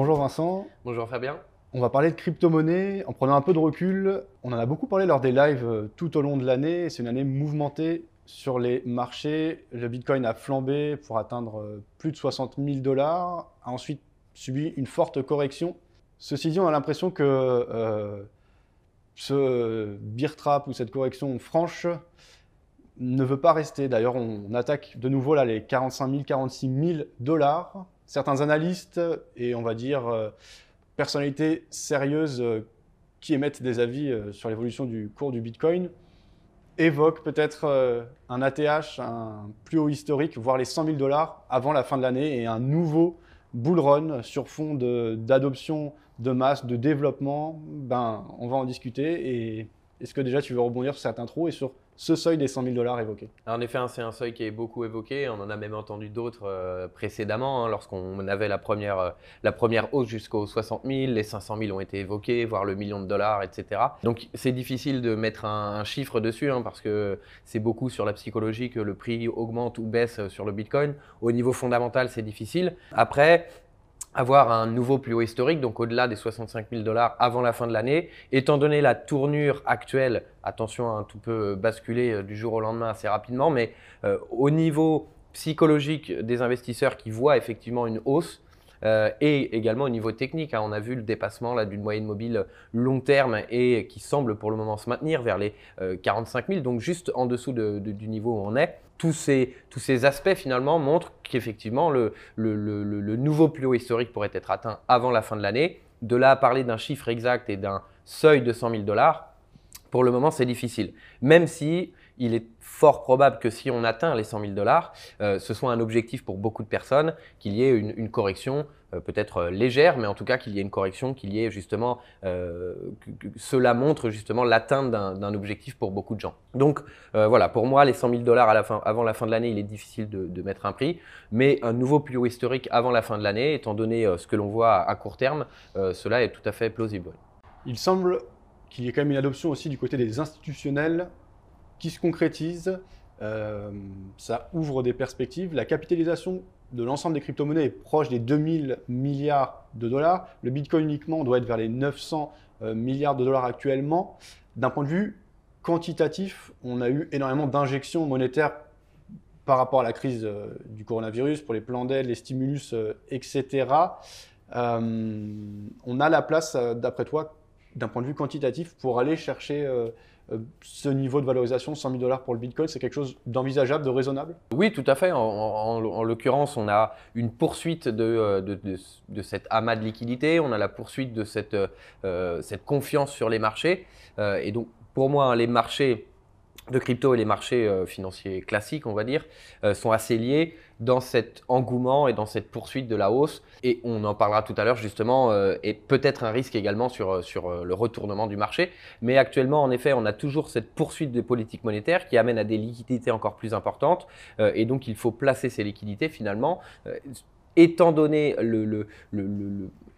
[0.00, 0.66] Bonjour Vincent.
[0.82, 1.36] Bonjour Fabien.
[1.74, 4.22] On va parler de crypto-monnaie en prenant un peu de recul.
[4.42, 6.88] On en a beaucoup parlé lors des lives euh, tout au long de l'année.
[6.88, 9.66] C'est une année mouvementée sur les marchés.
[9.72, 14.00] Le Bitcoin a flambé pour atteindre euh, plus de 60 000 dollars, a ensuite
[14.32, 15.76] subi une forte correction.
[16.16, 18.22] Ceci dit, on a l'impression que euh,
[19.16, 21.86] ce beer trap ou cette correction franche
[22.96, 23.90] ne veut pas rester.
[23.90, 27.84] D'ailleurs, on attaque de nouveau là les 45 000, 46 000 dollars.
[28.10, 29.00] Certains analystes
[29.36, 30.30] et on va dire euh,
[30.96, 32.66] personnalités sérieuses euh,
[33.20, 35.90] qui émettent des avis euh, sur l'évolution du cours du Bitcoin
[36.76, 41.84] évoquent peut-être un ATH, un plus haut historique, voire les 100 000 dollars avant la
[41.84, 43.16] fin de l'année et un nouveau
[43.54, 47.60] bull run sur fond d'adoption de, masse, de développement.
[47.64, 49.58] Ben, on va en discuter.
[49.58, 49.68] Et
[50.00, 51.70] est-ce que déjà tu veux rebondir sur cette intro et sur
[52.00, 53.28] ce seuil des 100 000 dollars évoqué.
[53.46, 55.28] En effet, hein, c'est un seuil qui est beaucoup évoqué.
[55.28, 59.10] On en a même entendu d'autres euh, précédemment, hein, lorsqu'on avait la première, euh,
[59.42, 63.02] la première hausse jusqu'aux 60 000, les 500 000 ont été évoqués, voire le million
[63.02, 63.82] de dollars, etc.
[64.02, 68.14] Donc c'est difficile de mettre un, chiffre dessus, hein, parce que c'est beaucoup sur la
[68.14, 70.94] psychologie que le prix augmente ou baisse sur le Bitcoin.
[71.20, 72.76] Au niveau fondamental, c'est difficile.
[72.92, 73.46] Après,
[74.14, 77.66] avoir un nouveau plus haut historique, donc au-delà des 65 000 dollars avant la fin
[77.66, 78.10] de l'année.
[78.32, 82.88] Étant donné la tournure actuelle, attention un tout peu basculer euh, du jour au lendemain
[82.88, 83.72] assez rapidement, mais
[84.04, 88.42] euh, au niveau psychologique des investisseurs qui voient effectivement une hausse,
[88.84, 90.54] euh, et également au niveau technique.
[90.54, 90.62] Hein.
[90.62, 94.56] on a vu le dépassement d'une moyenne mobile long terme et qui semble pour le
[94.56, 95.54] moment se maintenir vers les
[96.02, 100.04] 45 000, donc juste en dessous du niveau où on est tous ces, tous ces
[100.04, 105.22] aspects finalement montrent qu'effectivement le, le, nouveau plus haut historique pourrait être atteint avant la
[105.22, 105.80] fin de l'année.
[106.02, 109.32] De là à parler d'un chiffre exact et d'un seuil de 100 000 dollars,
[109.90, 110.92] pour le moment c'est difficile.
[111.22, 115.38] Même si il est fort probable que si on atteint les 100 000 dollars, euh,
[115.38, 119.38] ce soit un objectif pour beaucoup de personnes, qu'il y ait une, correction euh, peut-être
[119.38, 121.98] euh, légère, mais en tout cas qu'il y ait une correction, qu'il y ait justement,
[123.36, 126.34] cela montre justement l'atteinte d'un objectif pour beaucoup de gens.
[126.54, 126.80] Donc
[127.14, 128.48] voilà, pour moi, les 100 000 dollars
[128.84, 131.00] avant la fin de l'année, il est difficile de, mettre un prix,
[131.32, 134.36] mais un nouveau plus haut historique avant la fin de l'année, étant donné ce que
[134.36, 137.10] l'on voit à, court terme, cela est tout à fait plausible.
[137.66, 138.18] Il semble
[138.68, 141.08] qu'il y ait quand même une adoption aussi du côté des institutionnels
[141.80, 142.78] qui se concrétise.
[143.22, 143.70] Euh,
[144.16, 145.52] ça ouvre des perspectives.
[145.54, 146.42] La capitalisation
[146.72, 150.28] de l'ensemble des crypto-monnaies est proche des 2000 milliards de dollars.
[150.42, 152.32] Le Bitcoin uniquement doit être vers les 900
[152.62, 154.18] euh, milliards de dollars actuellement.
[154.56, 155.20] D'un point de vue
[155.62, 158.52] quantitatif, on a eu énormément d'injections monétaires
[159.44, 162.74] par rapport à la crise euh, du coronavirus, pour les plans d'aide, les stimulus,
[163.10, 163.66] etc.
[164.54, 167.36] on a la place, d'après toi,
[167.76, 169.68] d'un point de vue quantitatif, pour aller chercher
[170.62, 173.90] ce niveau de valorisation, 100 000 dollars pour le Bitcoin, c'est quelque chose d'envisageable, de
[173.90, 174.36] raisonnable?
[174.54, 175.12] Oui, tout à fait.
[175.12, 178.58] En, l'occurrence, on a une poursuite euh, de,
[179.08, 181.56] de, cet amas de liquidité, on a la poursuite de cette,
[182.04, 183.86] euh, cette confiance sur les marchés.
[184.18, 186.09] et donc, pour moi, les marchés
[186.70, 189.24] de crypto et les marchés euh, financiers classiques, on va dire,
[189.64, 193.42] euh, sont assez liés dans cet engouement et dans cette poursuite de la hausse.
[193.62, 197.22] Et on en parlera tout à l'heure justement, euh, et peut-être un risque également sur,
[197.22, 198.70] sur le retournement du marché.
[199.02, 202.44] Mais actuellement, en effet, on a toujours cette poursuite des politiques monétaires qui amène à
[202.44, 204.06] des liquidités encore plus importantes.
[204.38, 206.60] et donc, il faut placer ces liquidités finalement
[207.56, 208.86] étant donné le,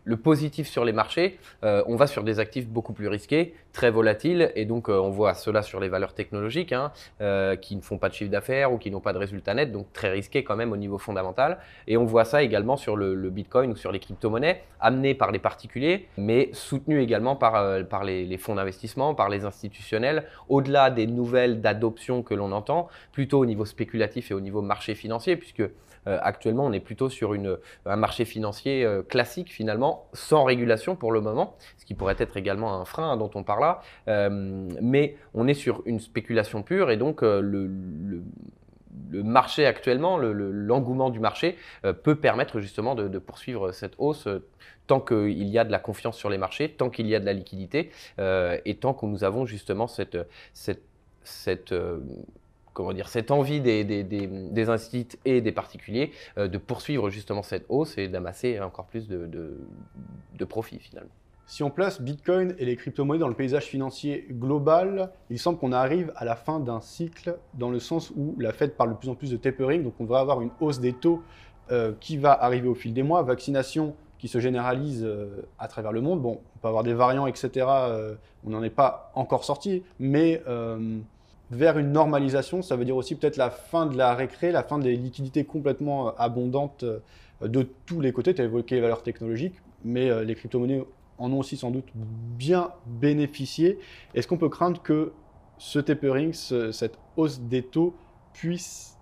[0.04, 3.90] le positif sur les marchés, euh, on va sur des actifs beaucoup plus risqués, très
[3.90, 7.80] volatiles, et donc euh, on voit cela sur les valeurs technologiques hein, euh, qui ne
[7.80, 10.44] font pas de chiffre d'affaires ou qui n'ont pas de résultats nets, donc très risqués
[10.44, 11.58] quand même au niveau fondamental.
[11.86, 15.38] Et on voit ça également sur le, Bitcoin ou sur les crypto-monnaies, amenés par les
[15.38, 21.06] particuliers, mais soutenus également par, par les, les fonds d'investissement, par les institutionnels, au-delà des
[21.06, 25.62] nouvelles d'adoption que l'on entend, plutôt au niveau spéculatif et au niveau marché financier, puisque
[26.06, 27.34] actuellement on est plutôt sur
[27.86, 32.74] un marché financier classique finalement sans régulation pour le moment, ce qui pourrait être également
[32.74, 33.82] un frein dont on parle là.
[34.08, 34.28] Euh,
[34.80, 38.22] mais on est sur une spéculation pure et donc euh, le,
[39.22, 44.28] marché actuellement, l'engouement du marché euh, peut permettre justement de, poursuivre cette hausse
[44.86, 47.24] tant qu'il y a de la confiance sur les marchés, tant qu'il y a de
[47.24, 50.18] la liquidité et tant que nous avons justement cette
[52.72, 57.42] comment dire, cette envie des, des, des, instituts et des particuliers euh, de poursuivre justement
[57.42, 61.10] cette hausse et d'amasser encore plus de, de, profits finalement.
[61.46, 65.70] Si on place Bitcoin et les crypto-monnaies dans le paysage financier global, il semble qu'on
[65.70, 69.08] arrive à la fin d'un cycle dans le sens où la Fed parle de plus
[69.08, 71.22] en plus de tapering, donc on va avoir une hausse des taux
[71.70, 75.92] euh, qui va arriver au fil des mois, vaccination qui se généralise euh, à travers
[75.92, 76.20] le monde.
[76.20, 77.66] Bon, on peut avoir des variants, etc.
[78.44, 80.42] on n'en est pas encore sorti, mais
[81.52, 82.62] vers une normalisation.
[82.62, 86.08] Ça veut dire aussi peut-être la fin de la récré, la fin des liquidités complètement
[86.08, 86.98] euh, abondantes euh,
[87.46, 88.34] de tous les côtés.
[88.34, 89.56] Tu as évoqué les valeurs technologiques.
[89.84, 90.84] mais les crypto-monnaies
[91.18, 93.78] en ont aussi sans doute bien bénéficié.
[94.14, 95.12] Est-ce qu'on peut craindre que
[95.58, 97.94] ce tapering, cette hausse des taux,
[98.32, 98.96] puisse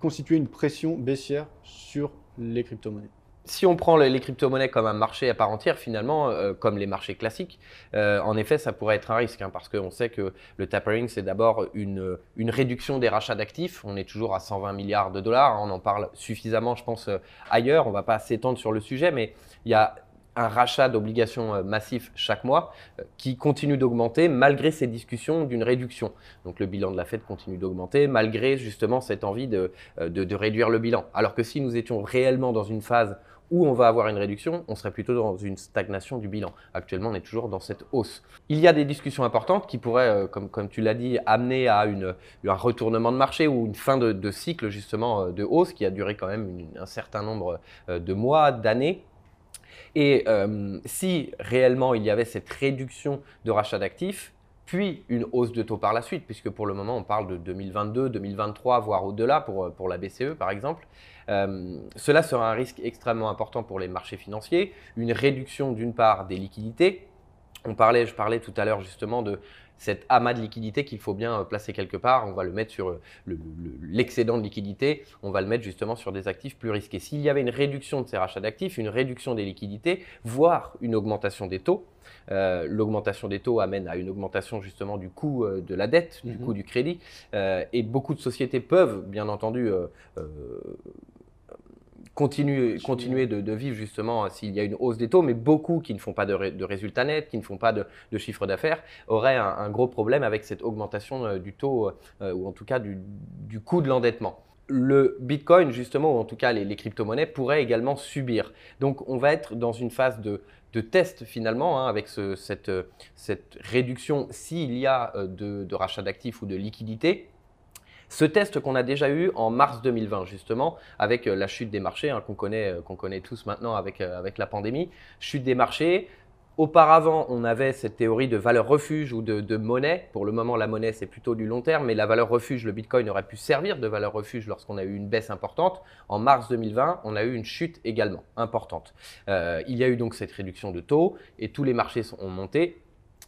[0.00, 3.15] constituer une pression baissière sur les crypto-monnaies?
[3.46, 6.86] Si on prend les crypto-monnaies comme un marché à part entière, finalement, euh, comme les
[6.86, 7.58] marchés classiques,
[7.94, 11.08] euh, en effet, ça pourrait être un risque, hein, parce qu'on sait que le tapering,
[11.08, 13.84] c'est d'abord une, réduction des rachats d'actifs.
[13.84, 15.60] On est toujours à 120 milliards de dollars.
[15.62, 17.18] On en parle suffisamment, je pense, euh,
[17.50, 17.86] ailleurs.
[17.86, 19.34] On ne va pas s'étendre sur le sujet, mais
[19.64, 19.94] il y a
[20.38, 22.74] un rachat d'obligations massif chaque mois
[23.16, 26.12] qui continue d'augmenter malgré ces discussions d'une réduction.
[26.44, 30.78] Donc le bilan de la Fed continue d'augmenter malgré justement cette envie de, réduire le
[30.78, 31.06] bilan.
[31.14, 33.16] Alors que si nous étions réellement dans une phase
[33.50, 36.52] où on va avoir une réduction, on serait plutôt dans une stagnation du bilan.
[36.74, 38.22] Actuellement, on est toujours dans cette hausse.
[38.48, 41.80] Il y a des discussions importantes qui pourraient, comme, comme tu l'as dit, amener à
[41.80, 46.16] un retournement de marché ou une fin de, cycle justement de hausse qui a duré
[46.16, 49.04] quand même un certain nombre de mois, d'années.
[49.96, 54.34] Et euh, si réellement il y avait cette réduction de rachat d'actifs,
[54.66, 57.36] puis une hausse de taux par la suite, puisque pour le moment on parle de
[57.36, 60.86] 2022, 2023, voire au-delà pour, pour la BCE par exemple,
[61.28, 66.26] euh, cela sera un risque extrêmement important pour les marchés financiers, une réduction d'une part
[66.26, 67.06] des liquidités.
[67.64, 69.40] On parlait, je parlais tout à l'heure justement de
[69.78, 72.26] cet amas de liquidité qu'il faut bien euh, placer quelque part.
[72.26, 73.00] On va le mettre sur euh,
[73.82, 76.98] l'excédent de liquidité, on va le mettre justement sur des actifs plus risqués.
[76.98, 80.94] S'il y avait une réduction de ces rachats d'actifs, une réduction des liquidités, voire une
[80.94, 81.86] augmentation des taux,
[82.30, 86.32] euh, l'augmentation des taux amène à une augmentation justement du coût de la dette, du
[86.32, 86.38] mhm.
[86.38, 87.00] coût du crédit.
[87.34, 89.70] et beaucoup de sociétés peuvent, bien entendu,
[92.16, 95.80] continuer, continuer de, vivre justement euh, s'il y a une hausse des taux, mais beaucoup
[95.80, 97.86] qui ne font pas de, résultats nets, qui ne font pas de,
[98.18, 101.92] chiffre d'affaires, auraient un, gros problème avec cette augmentation euh, du taux,
[102.22, 102.98] euh, ou en tout cas du,
[103.64, 108.52] coût de l'endettement le Bitcoin, justement, ou en tout cas les, crypto-monnaies, pourraient également subir.
[108.80, 110.42] Donc on va être dans une phase de,
[110.90, 112.70] test finalement hein, avec cette,
[113.14, 117.30] cette, réduction s'il y a de, de rachat d'actifs ou de liquidités.
[118.08, 121.80] Ce test qu'on a déjà eu en mars 2020, justement, avec euh, la chute des
[121.80, 125.54] marchés, hein, qu'on connaît, euh, connaît tous maintenant avec, euh, avec la pandémie, chute des
[125.54, 126.08] marchés,
[126.58, 130.08] Auparavant, on avait cette théorie de valeur refuge ou de, monnaie.
[130.14, 132.72] Pour le moment, la monnaie, c'est plutôt du long terme, mais la valeur refuge, le
[132.72, 135.82] Bitcoin aurait pu servir de valeur refuge lorsqu'on a eu une baisse importante.
[136.08, 138.94] En mars 2020, on a eu une chute également importante.
[139.28, 142.80] il y a eu donc cette réduction de taux et tous les marchés ont monté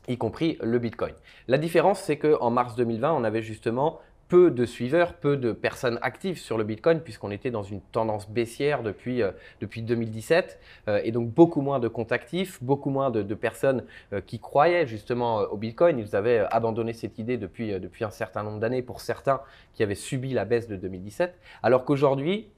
[0.09, 1.13] y compris le Bitcoin.
[1.47, 5.99] La différence, c'est qu'en mars 2020, on avait justement peu de suiveurs, peu de personnes
[6.03, 9.31] actives sur le Bitcoin, puisqu'on était dans une tendance baissière depuis, euh,
[9.61, 14.21] depuis 2017, euh, et donc beaucoup moins de comptes actifs, beaucoup moins de, personnes euh,
[14.21, 15.99] qui croyaient justement au Bitcoin.
[15.99, 19.41] Ils avaient abandonné cette idée depuis, depuis un certain nombre d'années pour certains
[19.75, 22.49] qui avaient subi la baisse de 2017, alors qu'aujourd'hui,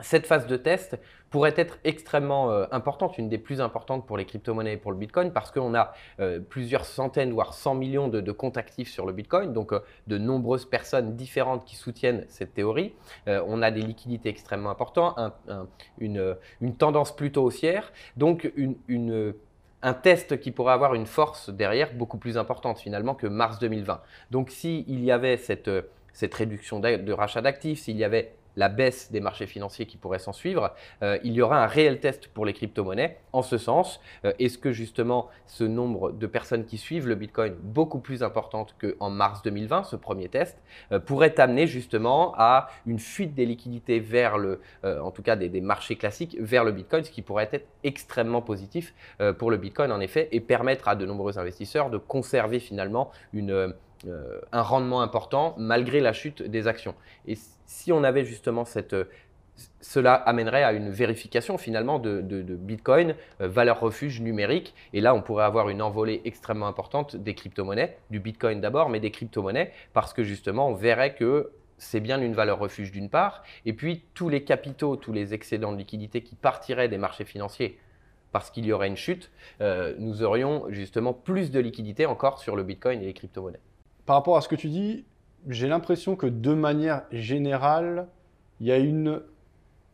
[0.00, 0.98] cette phase de test
[1.30, 4.98] pourrait être extrêmement euh, importante, une des plus importantes pour les crypto-monnaies et pour le
[4.98, 9.12] Bitcoin, parce qu'on a euh, plusieurs centaines, voire 100 millions de, comptes actifs sur le
[9.12, 12.94] Bitcoin, donc euh, de nombreuses personnes différentes qui soutiennent cette théorie.
[13.26, 15.18] on a des liquidités extrêmement importantes,
[15.98, 16.36] une,
[16.78, 18.52] tendance plutôt haussière, donc
[19.82, 24.00] un test qui pourrait avoir une force derrière beaucoup plus importante finalement que mars 2020.
[24.30, 25.70] Donc s'il y avait cette,
[26.12, 30.18] cette réduction de rachat d'actifs, s'il y avait la baisse des marchés financiers qui pourrait
[30.18, 33.18] s'en suivre, euh, il y aura un réel test pour les crypto-monnaies.
[33.32, 37.54] En ce sens, euh, est-ce que justement ce nombre de personnes qui suivent le Bitcoin,
[37.62, 40.58] beaucoup plus importante qu'en mars 2020, ce premier test,
[40.92, 45.48] euh, pourrait amener justement à une fuite des liquidités vers le, en tout cas des,
[45.48, 48.94] des, marchés classiques, vers le Bitcoin, ce qui pourrait être extrêmement positif
[49.38, 53.74] pour le Bitcoin en effet et permettre à de nombreux investisseurs de conserver finalement une
[54.08, 56.94] euh, un rendement important malgré la chute des actions.
[57.26, 57.36] Et
[57.66, 59.04] si on avait justement cette, euh,
[59.80, 64.74] cela amènerait à une vérification finalement de, Bitcoin, euh, valeur refuge numérique.
[64.92, 69.00] Et là, on pourrait avoir une envolée extrêmement importante des crypto-monnaies, du Bitcoin d'abord, mais
[69.00, 73.42] des crypto-monnaies, parce que justement, on verrait que c'est bien une valeur refuge d'une part,
[73.64, 77.78] et puis tous les capitaux, tous les excédents de liquidité qui partiraient des marchés financiers
[78.32, 82.64] parce qu'il y aurait une chute, nous aurions justement plus de liquidité encore sur le
[82.64, 83.60] Bitcoin et les crypto-monnaies
[84.06, 85.04] par rapport à ce que tu dis,
[85.48, 88.06] j'ai l'impression que de manière générale,
[88.60, 89.20] il y a une,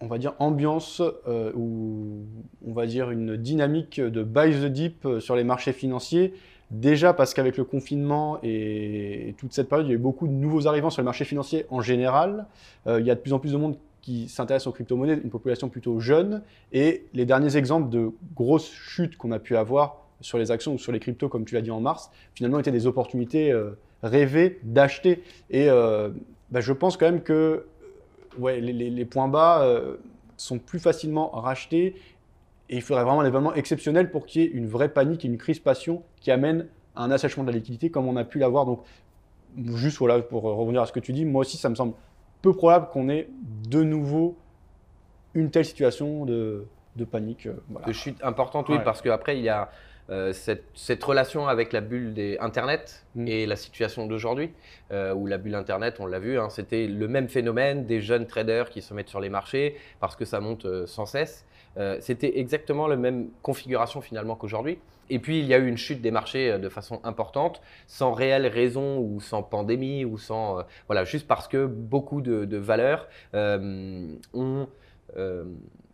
[0.00, 2.24] on va dire, ambiance euh, ou
[2.66, 6.34] on va dire une dynamique de buy the deep euh, sur les marchés financiers.
[6.70, 10.32] Déjà parce qu'avec le confinement et toute cette période, il y a eu beaucoup de
[10.32, 12.46] nouveaux arrivants sur les marchés financiers en général.
[12.86, 15.30] Euh, il y a de plus en plus de monde qui s'intéresse aux crypto-monnaies, une
[15.30, 16.42] population plutôt jeune.
[16.72, 20.78] Et les derniers exemples de grosses chutes qu'on a pu avoir sur les actions ou
[20.78, 23.52] sur les cryptos, comme tu l'as dit en mars, finalement étaient des opportunités
[24.02, 25.22] rêver d'acheter.
[25.50, 26.10] Et euh,
[26.50, 27.66] bah, je pense quand même que
[28.38, 29.96] ouais, les, points bas euh,
[30.36, 31.94] sont plus facilement rachetés
[32.68, 35.28] Et il faudrait vraiment un événement exceptionnel pour qu'il y ait une vraie panique et
[35.28, 36.66] une crispation qui amène
[36.96, 38.66] à un assèchement de la liquidité comme on a pu l'avoir.
[38.66, 38.80] Donc,
[39.76, 41.94] juste voilà, pour revenir à ce que tu dis, moi aussi, ça me semble
[42.42, 43.28] peu probable qu'on ait
[43.68, 44.36] de nouveau
[45.34, 46.66] une telle situation de,
[47.10, 47.46] panique.
[47.46, 47.54] Euh,
[47.86, 49.70] de chute importante, oui, parce qu'après, il y a
[50.10, 53.28] euh, cette, relation avec la bulle des Internet mm.
[53.28, 54.50] et la situation d'aujourd'hui,
[54.90, 58.26] euh, où la bulle Internet, on l'a vu, hein, c'était le même phénomène des jeunes
[58.26, 61.44] traders qui se mettent sur les marchés parce que ça monte euh, sans cesse.
[62.00, 64.78] c'était exactement la même configuration finalement qu'aujourd'hui.
[65.08, 68.46] Et puis il y a eu une chute des marchés de façon importante, sans réelle
[68.46, 74.68] raison ou sans pandémie ou sans voilà, juste parce que beaucoup de, de valeurs ont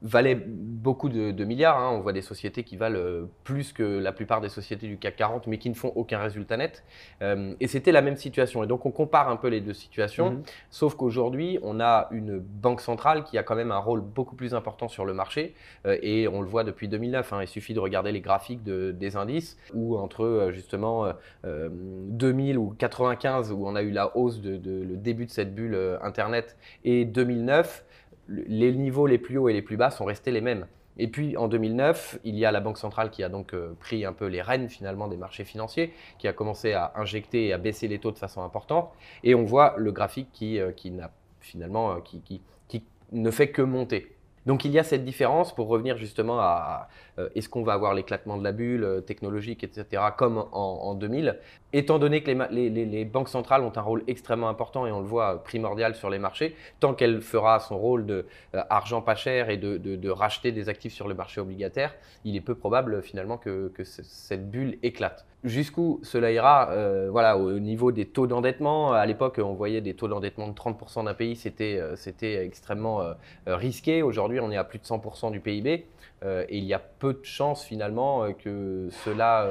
[0.02, 1.78] valait beaucoup de, milliards.
[1.78, 1.90] Hein.
[1.92, 5.16] On voit des sociétés qui valent euh, plus que la plupart des sociétés du CAC
[5.16, 6.84] 40, mais qui ne font aucun résultat net.
[7.22, 8.62] Euh, et c'était la même situation.
[8.62, 10.42] Et donc on compare un peu les deux situations, mhm.
[10.70, 14.54] sauf qu'aujourd'hui, on a une banque centrale qui a quand même un rôle beaucoup plus
[14.54, 15.54] important sur le marché.
[15.86, 17.32] Euh, et on le voit depuis 2009.
[17.32, 17.42] Hein.
[17.42, 21.12] Il suffit de regarder les graphiques des indices, où entre justement
[21.44, 25.54] 2000 ou 95, où on a eu la hausse de, de le début de cette
[25.54, 27.84] bulle Internet, et 2009,
[28.28, 30.66] les niveaux les plus hauts et les plus bas sont restés les mêmes.
[30.98, 34.04] Et puis en 2009, il y a la Banque centrale qui a donc euh, pris
[34.04, 37.58] un peu les rênes finalement des marchés financiers, qui a commencé à injecter et à
[37.58, 38.90] baisser les taux de façon importante.
[39.22, 42.82] Et on voit le graphique qui, euh, n'a finalement euh, qui, qui, qui
[43.12, 44.16] ne fait que monter.
[44.46, 46.88] Donc il y a cette différence pour revenir justement à,
[47.34, 51.38] est-ce qu'on va avoir l'éclatement de la bulle technologique, etc., comme en, 2000.
[51.72, 55.44] Étant donné que les, banques centrales ont un rôle extrêmement important et on le voit
[55.44, 60.10] primordial sur les marchés, tant qu'elle fera son rôle de euh, pas cher et de,
[60.10, 61.94] racheter des actifs sur le marché obligataire,
[62.24, 65.26] il est peu probable finalement que cette bulle éclate.
[65.44, 69.94] Jusqu'où cela ira euh, voilà, au niveau des taux d'endettement À l'époque, on voyait des
[69.94, 73.14] taux d'endettement de 30% d'un pays, c'était euh, extrêmement euh,
[73.46, 74.02] risqué.
[74.02, 75.86] Aujourd'hui, on est à plus de 100% du PIB
[76.24, 79.48] et il y a peu de chances finalement que cela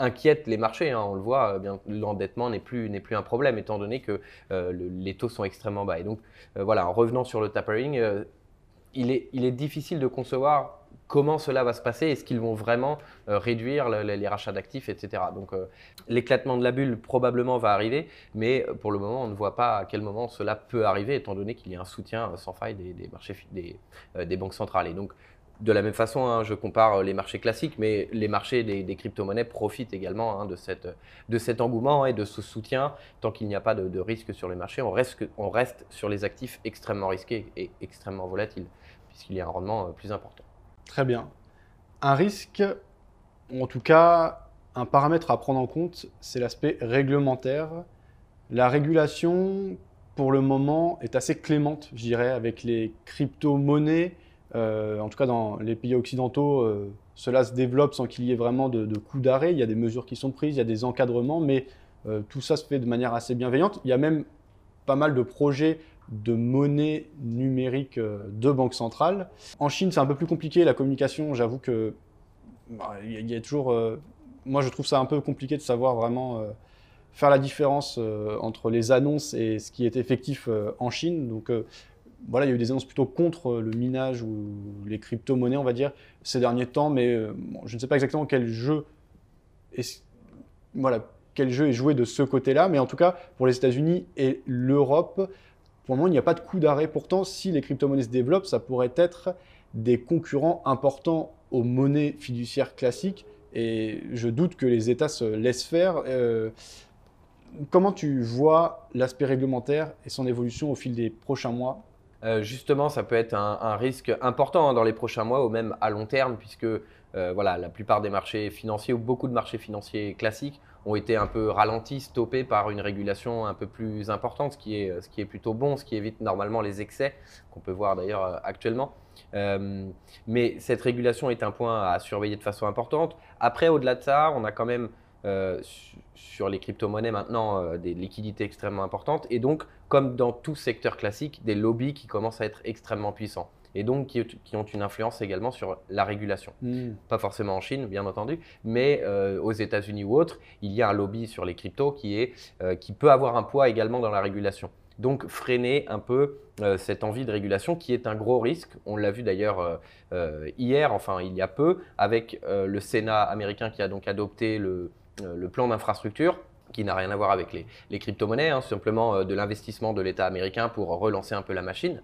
[0.00, 0.90] inquiète les marchés.
[0.90, 1.02] Hein.
[1.02, 5.44] On le voit, l'endettement n'est plus, plus un problème étant donné que les taux sont
[5.44, 5.98] extrêmement bas.
[6.00, 6.18] Et donc,
[6.56, 8.02] voilà, en revenant sur le tapering,
[8.94, 10.80] il, est, il est difficile de concevoir
[11.10, 15.24] comment cela va se passer Est-ce qu'ils vont vraiment euh, réduire les rachats d'actifs, etc.
[15.34, 15.66] Donc euh,
[16.08, 19.56] l'éclatement de la bulle probablement va arriver, mais euh, pour le moment, on ne voit
[19.56, 22.52] pas à quel moment cela peut arriver, étant donné qu'il y a un soutien sans
[22.52, 24.86] faille des, marchés, des, banques centrales.
[24.86, 25.12] Et donc,
[25.60, 29.44] de la même façon, hein, je compare les marchés classiques, mais les marchés des, crypto-monnaies
[29.44, 30.88] profitent également hein, de, cette,
[31.28, 32.94] de cet engouement et de ce soutien.
[33.20, 36.08] Tant qu'il n'y a pas de, risque sur les marchés, on reste, on reste sur
[36.08, 38.66] les actifs extrêmement risqués et extrêmement volatiles,
[39.08, 40.44] puisqu'il y a un rendement plus important.
[40.86, 41.28] Très bien.
[42.02, 42.62] Un risque,
[43.50, 47.68] ou en tout cas un paramètre à prendre en compte, c'est l'aspect réglementaire.
[48.50, 49.76] La régulation,
[50.14, 54.16] pour le moment, est assez clémente, je dirais, avec les crypto-monnaies.
[54.54, 58.32] Euh, en tout cas, dans les pays occidentaux, euh, cela se développe sans qu'il y
[58.32, 59.52] ait vraiment de, coups d'arrêt.
[59.52, 61.66] Il y a des mesures qui sont prises, il y a des encadrements, mais
[62.06, 63.80] euh, tout ça se fait de manière assez bienveillante.
[63.84, 64.24] Il y a même
[64.86, 69.28] pas mal de projets de monnaie numérique de banque centrale.
[69.60, 71.34] En Chine, c'est un peu plus compliqué la communication.
[71.34, 71.94] J'avoue que
[72.68, 73.72] bah, il y, a toujours.
[74.44, 76.42] Moi, je trouve ça un peu compliqué de savoir vraiment
[77.12, 78.00] faire la différence
[78.40, 80.48] entre les annonces et ce qui est effectif
[80.80, 81.28] en Chine.
[81.28, 81.52] Donc
[82.28, 84.52] voilà, il y a eu des annonces plutôt contre le minage ou
[84.86, 87.16] les crypto-monnaies, on va dire, ces derniers temps, mais
[87.64, 88.84] je ne sais pas exactement quel jeu
[89.74, 90.02] est,
[90.74, 94.06] voilà, quel jeu est joué de ce côté-là, mais en tout cas, pour les États-Unis
[94.16, 95.30] et l'Europe,
[95.84, 96.86] pour le moment, il n'y a pas de coup d'arrêt.
[96.86, 99.34] Pourtant, si les crypto-monnaies se développent, ça pourrait être
[99.74, 103.26] des concurrents importants aux monnaies fiduciaires classiques.
[103.54, 106.02] Et je doute que les États se laissent faire.
[106.06, 106.50] Euh,
[107.70, 111.82] comment tu vois l'aspect réglementaire et son évolution au fil des prochains mois?
[112.24, 115.76] Euh, Justement, ça peut être un, risque important hein, dans les prochains mois ou même
[115.80, 119.58] à long terme, puisque euh, voilà, la plupart des marchés financiers ou beaucoup de marchés
[119.58, 124.52] financiers classiques ont été un peu ralentis, stoppés par une régulation un peu plus importante,
[124.52, 127.14] ce qui est, ce qui est plutôt bon, ce qui évite normalement les excès
[127.50, 128.94] qu'on peut voir d'ailleurs euh, actuellement.
[130.26, 133.16] Mais cette régulation est un point à surveiller de façon importante.
[133.38, 134.88] Après, au-delà de ça, on a quand même
[136.14, 141.42] sur les crypto-monnaies maintenant des liquidités extrêmement importantes et donc, comme dans tout secteur classique,
[141.44, 145.50] des lobbies qui commencent à être extrêmement puissants et donc qui, ont une influence également
[145.50, 146.52] sur la régulation.
[146.62, 146.92] Hmm.
[147.08, 150.88] Pas forcément en Chine, bien entendu, mais euh, aux États-Unis ou autres, il y a
[150.88, 152.32] un lobby sur les cryptos qui, est,
[152.62, 154.70] euh, qui peut avoir un poids également dans la régulation.
[154.98, 158.70] Donc freiner un peu euh, cette envie de régulation qui est un gros risque.
[158.86, 159.80] On l'a vu d'ailleurs
[160.58, 164.92] hier, enfin il y a peu, avec le Sénat américain qui a donc adopté le,
[165.22, 166.38] le plan d'infrastructure
[166.72, 170.68] qui n'a rien à voir avec les, crypto-monnaies, hein, simplement de l'investissement de l'État américain
[170.68, 172.00] pour relancer un peu la machine.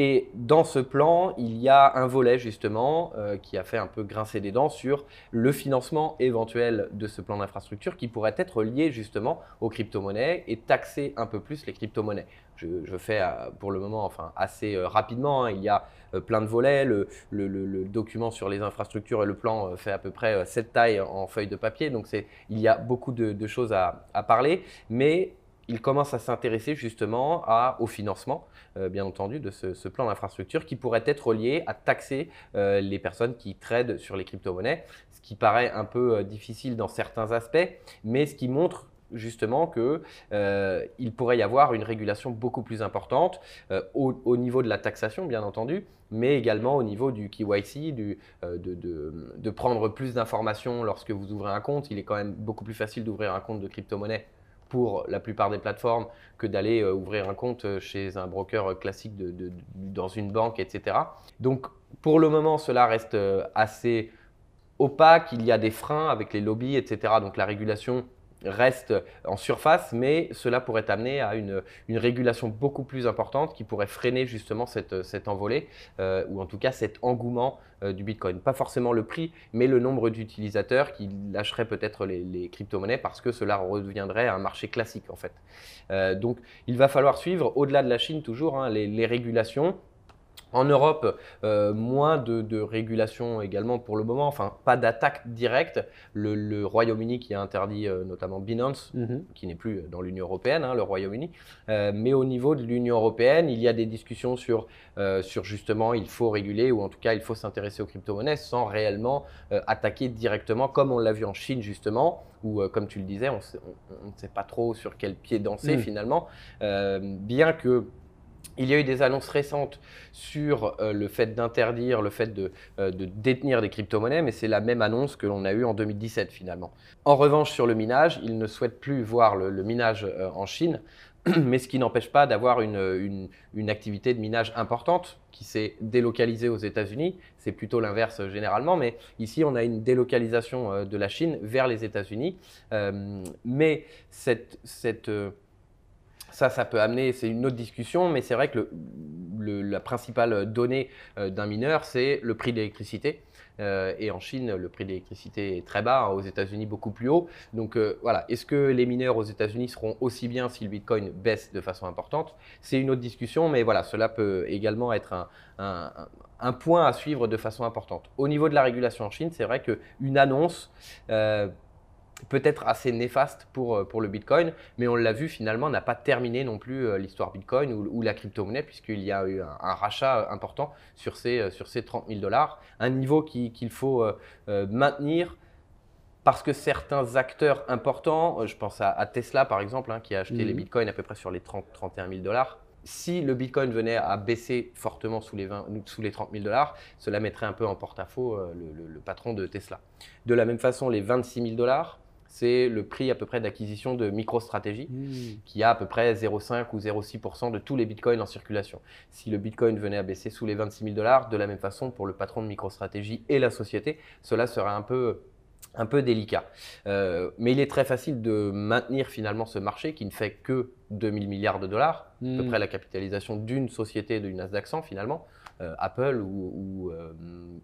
[0.00, 3.88] Et dans ce plan, il y a un volet justement euh, qui a fait un
[3.88, 8.62] peu grincer des dents sur le financement éventuel de ce plan d'infrastructure qui pourrait être
[8.62, 12.28] lié justement aux crypto-monnaies et taxer un peu plus les crypto-monnaies.
[12.54, 15.46] Je, fais euh, pour le moment enfin, assez euh, rapidement.
[15.46, 15.50] Hein.
[15.50, 15.88] il y a
[16.26, 16.84] plein de volets.
[16.84, 17.08] Le,
[17.86, 21.48] document sur les infrastructures et le plan fait à peu près cette taille en feuille
[21.48, 21.90] de papier.
[21.90, 22.06] Donc
[22.50, 24.62] il y a beaucoup de, choses à, à parler.
[24.90, 25.32] Mais
[25.68, 27.44] il commence à s'intéresser justement
[27.78, 28.46] au financement,
[28.76, 32.98] euh, bien entendu, de ce, plan d'infrastructure qui pourrait être lié à taxer euh, les
[32.98, 37.32] personnes qui tradent sur les crypto-monnaies, ce qui paraît un peu euh, difficile dans certains
[37.32, 37.68] aspects,
[38.02, 43.40] mais ce qui montre justement qu'il pourrait y avoir une régulation beaucoup plus importante
[43.94, 49.50] au, niveau de la taxation, bien entendu, mais également au niveau du KYC, de, de,
[49.50, 51.90] prendre plus d'informations lorsque vous ouvrez un compte.
[51.90, 54.26] Il est quand même beaucoup plus facile d'ouvrir un compte de crypto-monnaie
[54.68, 56.06] pour la plupart des plateformes
[56.36, 59.12] que d'aller euh, ouvrir un compte euh, chez un broker euh, classique
[59.74, 60.96] dans une banque, etc.
[61.40, 61.66] Donc
[62.02, 63.16] pour le moment, cela reste
[63.54, 64.12] assez
[64.78, 65.32] opaque.
[65.32, 67.14] Il y a des freins avec les lobbies, etc.
[67.20, 68.04] Donc la régulation
[68.44, 73.86] reste en surface, mais cela pourrait amener à une, régulation beaucoup plus importante qui pourrait
[73.86, 75.68] freiner justement cette, cette envolée,
[76.00, 78.40] euh, ou en tout cas cet engouement euh, du Bitcoin.
[78.40, 83.32] Pas forcément le prix, mais le nombre d'utilisateurs qui lâcheraient peut-être les, crypto-monnaies parce que
[83.32, 85.32] cela redeviendrait un marché classique en fait.
[85.90, 89.76] Euh, donc il va falloir suivre, au-delà de la Chine toujours, hein, les régulations.
[90.52, 95.84] En Europe, euh, moins de, régulation également pour le moment, enfin pas d'attaque directe.
[96.14, 99.24] Le, Royaume-Uni qui a interdit euh, notamment Binance, mhm.
[99.34, 101.30] qui n'est plus dans l'Union européenne, hein, le Royaume-Uni.
[101.68, 104.66] Euh, mais au niveau de l'Union européenne, il y a des discussions sur,
[105.22, 108.64] sur justement il faut réguler ou en tout cas il faut s'intéresser aux crypto-monnaies sans
[108.64, 113.28] réellement attaquer directement, comme on l'a vu en Chine justement, où comme tu le disais,
[113.28, 115.82] on, ne sait pas trop sur quel pied danser mhm.
[115.82, 116.26] finalement,
[116.60, 117.84] bien que
[118.58, 119.80] il y a eu des annonces récentes
[120.12, 124.60] sur euh, le fait d'interdire, le fait euh, de, détenir des crypto-monnaies, mais c'est la
[124.60, 126.72] même annonce que l'on a eue en 2017 finalement.
[127.04, 130.80] En revanche, sur le minage, ils ne souhaitent plus voir le, minage euh, en Chine,
[131.36, 133.28] mais ce qui n'empêche pas d'avoir une,
[133.68, 137.16] activité de minage importante qui s'est délocalisée aux États-Unis.
[137.38, 141.84] C'est plutôt l'inverse généralement, mais ici on a une délocalisation de la Chine vers les
[141.84, 142.36] États-Unis.
[143.44, 145.10] mais cette, cette
[146.38, 148.68] ça, ça peut amener, c'est une autre discussion, mais c'est vrai que
[149.40, 153.24] la principale donnée euh, d'un mineur, c'est le prix de l'électricité.
[153.58, 156.92] Euh, et en Chine, le prix de l'électricité est très bas, hein, aux États-Unis beaucoup
[156.92, 157.26] plus haut.
[157.54, 161.10] Donc euh, voilà, est-ce que les mineurs aux États-Unis seront aussi bien si le Bitcoin
[161.10, 162.36] baisse de façon importante?
[162.60, 167.36] C'est une autre discussion, mais voilà, cela peut également être un, point à suivre de
[167.36, 168.12] façon importante.
[168.16, 170.70] Au niveau de la régulation en Chine, c'est vrai qu'une annonce
[172.28, 175.94] peut-être assez néfaste pour, euh, pour le Bitcoin, mais on l'a vu finalement, n'a pas
[175.94, 180.28] terminé non plus euh, l'histoire Bitcoin ou, la crypto-monnaie, puisqu'il y a eu un, rachat
[180.30, 184.04] important sur ces, euh, sur ces 30 000 dollars, un niveau qu'il faut
[184.46, 185.36] maintenir
[186.24, 190.44] parce que certains acteurs importants, je pense à, Tesla par exemple, hein, qui a acheté
[190.44, 190.56] les mhm.
[190.56, 194.16] bitcoins à peu près sur les 30, 31 000 dollars, si le Bitcoin venait à
[194.16, 197.74] baisser fortement sous les, 20, sous les 30 000 dollars, cela mettrait un peu en
[197.74, 199.80] porte-à-faux le, patron de Tesla.
[200.26, 203.94] De la même façon, les 26 000 dollars, c'est le prix à peu près d'acquisition
[203.94, 205.40] de MicroStrategy, mmh.
[205.44, 208.80] qui a à peu près 0,5 ou 0,6% de tous les bitcoins en circulation.
[209.10, 211.90] Si le bitcoin venait à baisser sous les 26 000 dollars, de la même façon
[211.90, 215.20] pour le patron de MicroStrategy et la société, cela serait un peu
[215.74, 216.44] un peu délicat.
[216.86, 220.70] Euh, mais il est très facile de maintenir finalement ce marché qui ne fait que
[220.90, 222.48] 2000 milliards de dollars, à peu mmh.
[222.48, 225.26] près la capitalisation d'une société de Nasdaq 100 finalement.
[225.60, 227.12] Euh, Apple ou, euh,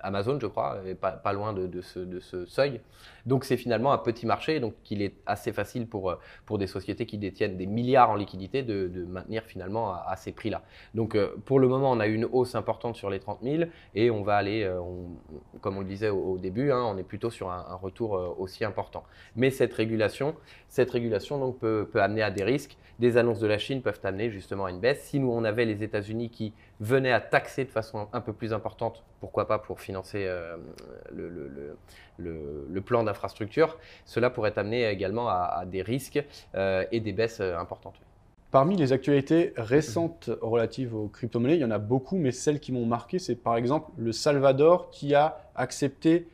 [0.00, 2.80] Amazon, je crois, est pas, pas loin de, ce, seuil.
[3.26, 6.66] Donc c'est finalement un petit marché, donc il est assez facile pour, euh, pour des
[6.66, 10.62] sociétés qui détiennent des milliards en liquidité de, maintenir finalement à, ces prix-là.
[10.94, 14.22] Donc pour le moment, on a une hausse importante sur les 30 000 et on
[14.22, 14.68] va aller,
[15.60, 19.04] comme on le disait au, début, hein, on est plutôt sur un, retour aussi important.
[19.36, 20.34] Mais cette régulation,
[20.68, 22.76] cette régulation donc, peut, peut amener à des risques.
[23.00, 25.02] Des annonces de la Chine peuvent amener justement à une baisse.
[25.02, 28.52] Si nous, on avait les États-Unis qui venaient à taxer de façon un peu plus
[28.52, 30.56] importante, pourquoi pas pour financer euh,
[31.12, 31.76] le,
[32.84, 36.22] plan d'infrastructure, cela pourrait amener également à, des risques
[36.54, 37.94] euh, et des baisses euh, importantes.
[38.50, 42.70] Parmi les actualités récentes relatives aux crypto-monnaies, il y en a beaucoup, mais celles qui
[42.70, 46.28] m'ont marqué, c'est par exemple le Salvador qui a accepté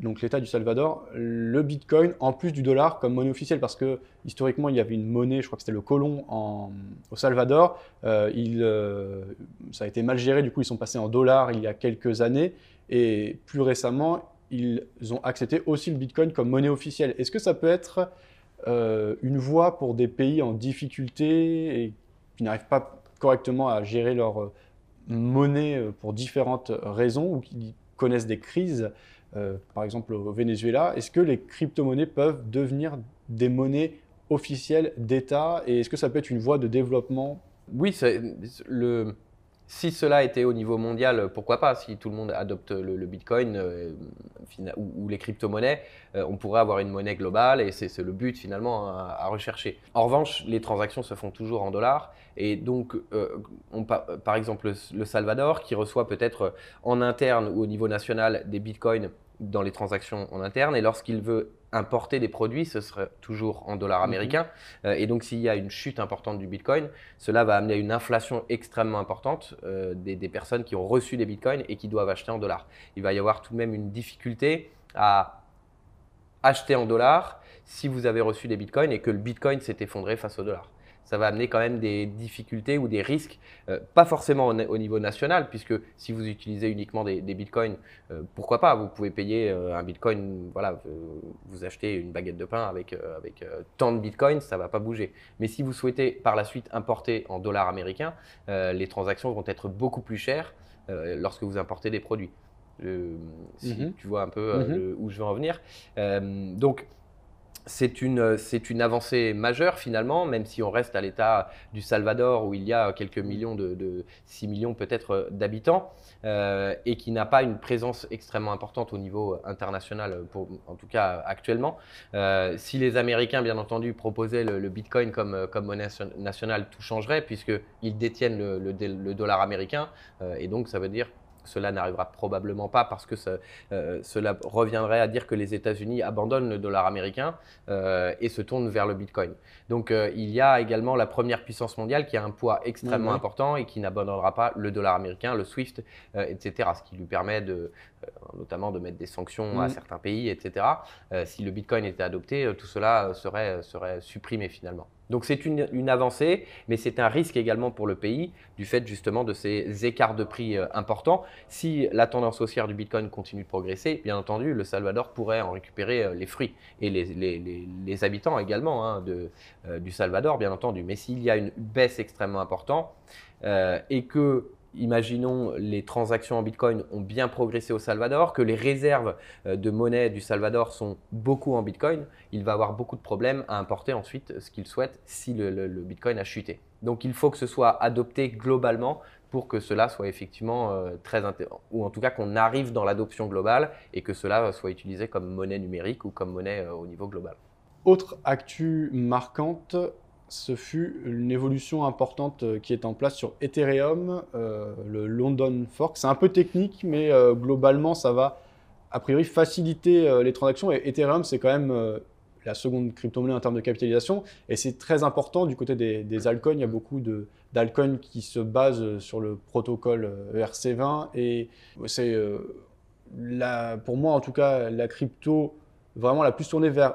[0.00, 3.98] donc l'État du Salvador, le Bitcoin en plus du dollar comme monnaie officielle, parce que
[4.24, 6.24] historiquement il y avait une monnaie, je crois que c'était le colon
[7.10, 9.24] au Salvador, euh,
[9.72, 11.74] ça a été mal géré, du coup ils sont passés en dollars il y a
[11.74, 12.54] quelques années,
[12.90, 17.14] et plus récemment ils ont accepté aussi le Bitcoin comme monnaie officielle.
[17.18, 18.10] Est-ce que ça peut être
[18.66, 21.92] euh, une voie pour des pays en difficulté et
[22.36, 24.52] qui n'arrivent pas correctement à gérer leur
[25.08, 28.90] monnaies pour différentes raisons ou qui connaissent des crises,
[29.74, 32.96] par exemple au Venezuela, est-ce que les crypto-monnaies peuvent devenir
[33.28, 33.94] des monnaies
[34.30, 37.40] officielles d'État et est-ce que ça peut être une voie de développement?
[37.74, 37.96] Oui,
[38.66, 39.14] le,
[39.70, 41.74] si cela était au niveau mondial, pourquoi pas?
[41.74, 43.92] Si tout le monde adopte le, Bitcoin euh,
[44.78, 45.82] ou, les crypto-monnaies,
[46.14, 49.78] euh, on pourrait avoir une monnaie globale et c'est le but finalement à, rechercher.
[49.92, 53.36] En revanche, les transactions se font toujours en dollars et donc, euh,
[54.24, 59.10] par exemple, le Salvador qui reçoit peut-être en interne ou au niveau national des Bitcoins
[59.40, 63.76] dans les transactions en interne et lorsqu'il veut importer des produits, ce serait toujours en
[63.76, 64.04] dollars mhm.
[64.04, 64.46] américains.
[64.84, 67.76] Euh, et donc, s'il y a une chute importante du Bitcoin, cela va amener à
[67.76, 72.08] une inflation extrêmement importante euh, des, personnes qui ont reçu des Bitcoins et qui doivent
[72.08, 72.66] acheter en dollars.
[72.96, 75.42] Il va y avoir tout de même une difficulté à
[76.42, 80.16] acheter en dollars si vous avez reçu des Bitcoins et que le Bitcoin s'est effondré
[80.16, 80.70] face au dollar
[81.08, 83.38] ça va amener quand même des difficultés ou des risques,
[83.70, 87.76] euh, pas forcément au, niveau national, puisque si vous utilisez uniquement des, bitcoins,
[88.10, 90.82] euh, pourquoi pas Vous pouvez payer euh, un bitcoin, voilà,
[91.46, 93.42] vous achetez une baguette de pain avec, avec
[93.78, 95.14] tant de bitcoins, ça ne va pas bouger.
[95.40, 98.12] Mais si vous souhaitez par la suite importer en dollars américains,
[98.48, 100.52] les transactions vont être beaucoup plus chères
[100.88, 102.30] lorsque vous importez des produits.
[102.80, 103.94] si mm-hmm.
[103.94, 104.94] tu vois un peu mm-hmm.
[104.98, 105.62] où je veux en venir.
[105.96, 106.86] donc,
[107.68, 108.36] c'est une,
[108.70, 112.72] une, avancée majeure finalement, même si on reste à l'état du Salvador où il y
[112.72, 115.92] a quelques millions de, 6 millions peut-être d'habitants
[116.24, 120.86] euh, et qui n'a pas une présence extrêmement importante au niveau international, pour, en tout
[120.86, 121.76] cas actuellement.
[122.14, 127.22] Euh, si les Américains, bien entendu, proposaient le, Bitcoin comme, comme, monnaie nationale, tout changerait
[127.22, 129.88] puisqu'ils détiennent le, dollar américain
[130.22, 131.08] euh, et donc ça veut dire
[131.48, 133.14] cela n'arrivera probablement pas parce que
[133.72, 137.34] euh, cela reviendrait à dire que les États-Unis abandonnent le dollar américain
[137.68, 139.34] euh, et se tournent vers le Bitcoin.
[139.68, 143.12] Donc euh, il y a également la première puissance mondiale qui a un poids extrêmement
[143.12, 145.82] important et qui n'abandonnera pas le dollar américain, le SWIFT,
[146.14, 146.70] etc.
[146.76, 147.72] Ce qui lui permet de,
[148.36, 149.70] notamment de mettre des sanctions à mm.
[149.70, 150.66] certains pays, etc.
[151.24, 154.88] si le Bitcoin était adopté, tout cela serait, serait supprimé finalement.
[155.10, 159.24] Donc c'est une, avancée, mais c'est un risque également pour le pays du fait justement
[159.24, 161.24] de ces écarts de prix euh, importants.
[161.48, 165.52] Si la tendance haussière du Bitcoin continue de progresser, bien entendu, le Salvador pourrait en
[165.52, 170.82] récupérer euh, les fruits et les, habitants également hein, euh, du Salvador, bien entendu.
[170.82, 172.90] Mais s'il y a une baisse extrêmement importante
[173.90, 179.16] et que imaginons les transactions en Bitcoin ont bien progressé au Salvador, que les réserves
[179.46, 183.44] euh, de monnaie du Salvador sont beaucoup en Bitcoin, il va avoir beaucoup de problèmes
[183.48, 186.60] à importer ensuite ce qu'il souhaite si le, Bitcoin a chuté.
[186.82, 189.00] Donc il faut que ce soit adopté globalement
[189.30, 192.84] pour que cela soit effectivement euh, très intéressant, ou en tout cas qu'on arrive dans
[192.84, 196.86] l'adoption globale et que cela soit utilisé comme monnaie numérique ou comme monnaie euh, au
[196.86, 197.34] niveau global.
[197.84, 199.76] Autre actu marquante,
[200.28, 205.64] ce fut une évolution importante euh, qui est en place sur Ethereum, euh, le London
[205.70, 205.96] Fork.
[205.96, 208.40] C'est un peu technique, mais euh, globalement, ça va
[208.90, 210.72] a priori faciliter les transactions.
[210.72, 212.00] Et Ethereum, c'est quand même
[212.46, 214.24] la seconde crypto-monnaie en termes de capitalisation.
[214.48, 216.54] Et c'est très important du côté des, altcoins.
[216.54, 217.02] Il y a beaucoup
[217.52, 221.08] d'altcoins qui se basent sur le protocole ERC20.
[221.16, 221.50] Et
[221.84, 222.16] c'est,
[223.84, 225.54] pour moi en tout cas, la crypto
[225.94, 226.94] vraiment la plus tournée vers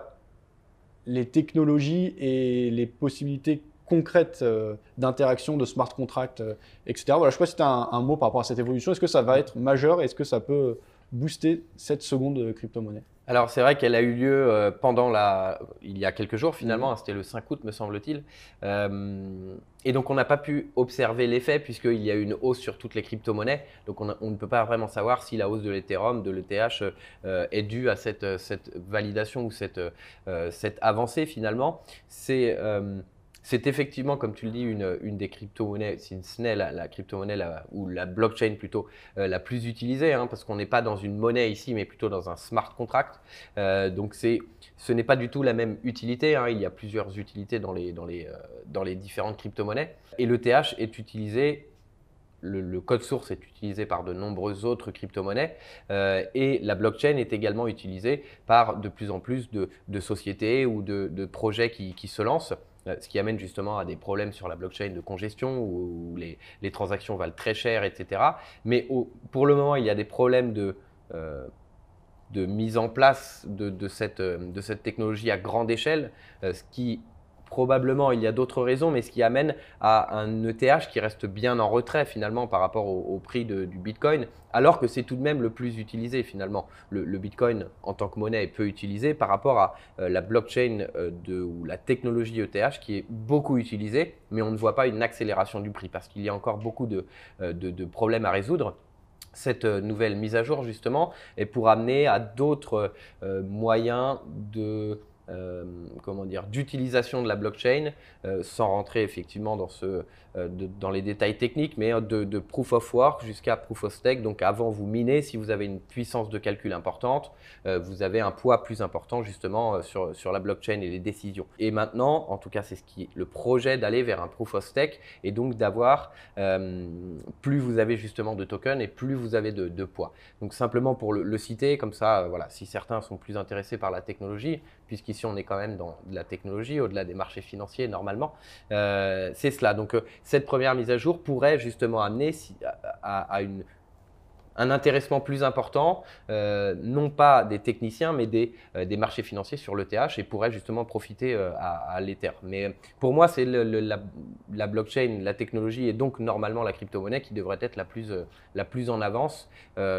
[1.05, 6.53] les technologies et les possibilités concrètes euh, d'interaction de smart contracts, euh,
[6.87, 7.05] etc.
[7.09, 8.91] Voilà, je ne sais pas as un, mot par rapport à cette évolution.
[8.91, 10.79] Est-ce que ça va être majeur Est-ce que ça peut
[11.11, 13.03] booster cette seconde crypto-monnaie?
[13.25, 16.55] Alors c'est vrai qu'elle a eu lieu euh, pendant la, il y a quelques jours
[16.55, 16.97] finalement, mhm.
[16.97, 18.23] c'était le 5 août me semble-t-il.
[18.63, 19.55] Euh,
[19.85, 22.77] et donc on n'a pas pu observer l'effet puisqu'il y a eu une hausse sur
[22.77, 23.65] toutes les crypto-monnaies.
[23.85, 26.83] Donc on, ne peut pas vraiment savoir si la hausse de l'Ethereum, de l'ETH
[27.25, 29.79] euh, est due à cette, cette validation ou cette,
[30.51, 31.81] cette avancée finalement.
[32.07, 32.57] C'est
[33.43, 37.37] c'est effectivement, comme tu le dis, une, des crypto-monnaies, si ce n'est la, crypto-monnaie
[37.73, 41.17] ou la blockchain plutôt euh, la plus utilisée, hein, parce qu'on n'est pas dans une
[41.17, 43.19] monnaie ici, mais plutôt dans un smart contract.
[43.57, 46.37] Euh, donc ce n'est pas du tout la même utilité.
[46.37, 46.47] Hein.
[46.47, 48.33] il y a plusieurs utilités dans les, dans les, euh,
[48.67, 49.93] dans les différentes crypto-monnaies.
[50.17, 51.67] Et l'ETH est utilisé
[52.45, 55.55] le, code source est utilisé par de nombreuses autres crypto-monnaies
[55.89, 61.25] et la blockchain est également utilisée par de plus en plus de, sociétés ou de,
[61.25, 62.53] projets qui, qui, se lancent.
[62.87, 66.71] Euh, ce qui amène justement à des problèmes sur la blockchain de congestion où, les,
[66.71, 68.21] transactions valent très cher, etc.
[68.65, 68.87] Mais
[69.31, 70.75] pour le moment, il y a des problèmes de,
[71.13, 71.47] euh,
[72.35, 74.21] mise en place de, cette,
[74.83, 76.11] technologie à grande échelle,
[76.43, 77.01] euh, ce qui
[77.53, 81.27] Probablement, il y a d'autres raisons, mais ce qui amène à un ETH qui reste
[81.27, 85.21] bien en retrait finalement par rapport au, prix du Bitcoin, alors que c'est tout de
[85.21, 86.67] même le plus utilisé finalement.
[86.89, 90.87] Le, Bitcoin en tant que monnaie est peu utilisé par rapport à euh, la blockchain
[90.95, 95.03] euh, ou la technologie ETH qui est beaucoup utilisée, mais on ne voit pas une
[95.03, 97.05] accélération du prix parce qu'il y a encore beaucoup de,
[97.39, 98.77] euh, de problèmes à résoudre
[99.31, 105.63] cette nouvelle mise à jour justement est pour amener à d'autres moyens de euh,
[106.01, 107.93] comment dire, d'utilisation de la blockchain,
[108.25, 110.03] euh, sans rentrer effectivement dans, ce,
[110.35, 110.49] euh,
[110.81, 114.21] dans les détails techniques, mais de, proof of work jusqu'à proof of stake.
[114.21, 117.31] Donc avant vous minez, si vous avez une puissance de calcul importante,
[117.65, 121.45] vous avez un poids plus important justement sur, sur la blockchain et les décisions.
[121.59, 124.55] Et maintenant, en tout cas c'est ce qui est le projet d'aller vers un proof
[124.55, 126.11] of stake et donc d'avoir,
[127.41, 130.13] plus vous avez justement de tokens et plus vous avez de, poids.
[130.41, 133.91] Donc simplement pour le, le citer, comme ça, voilà, si certains sont plus intéressés par
[133.91, 137.87] la technologie, puisqu'ici on est quand même dans de la technologie, au-delà des marchés financiers
[137.87, 138.33] normalement.
[138.71, 139.73] Euh, c'est cela.
[139.73, 142.31] Donc euh, cette première mise à jour pourrait justement amener
[143.01, 143.39] à,
[144.55, 149.75] un intéressement plus important, euh, non pas des techniciens, mais des, des marchés financiers sur
[149.75, 152.33] l'ETH et pourrait justement profiter à, l'Ether.
[152.43, 157.57] Mais pour moi, c'est la, blockchain, la technologie et donc normalement la crypto-monnaie qui devrait
[157.61, 158.11] être la plus,
[158.53, 159.49] la plus en avance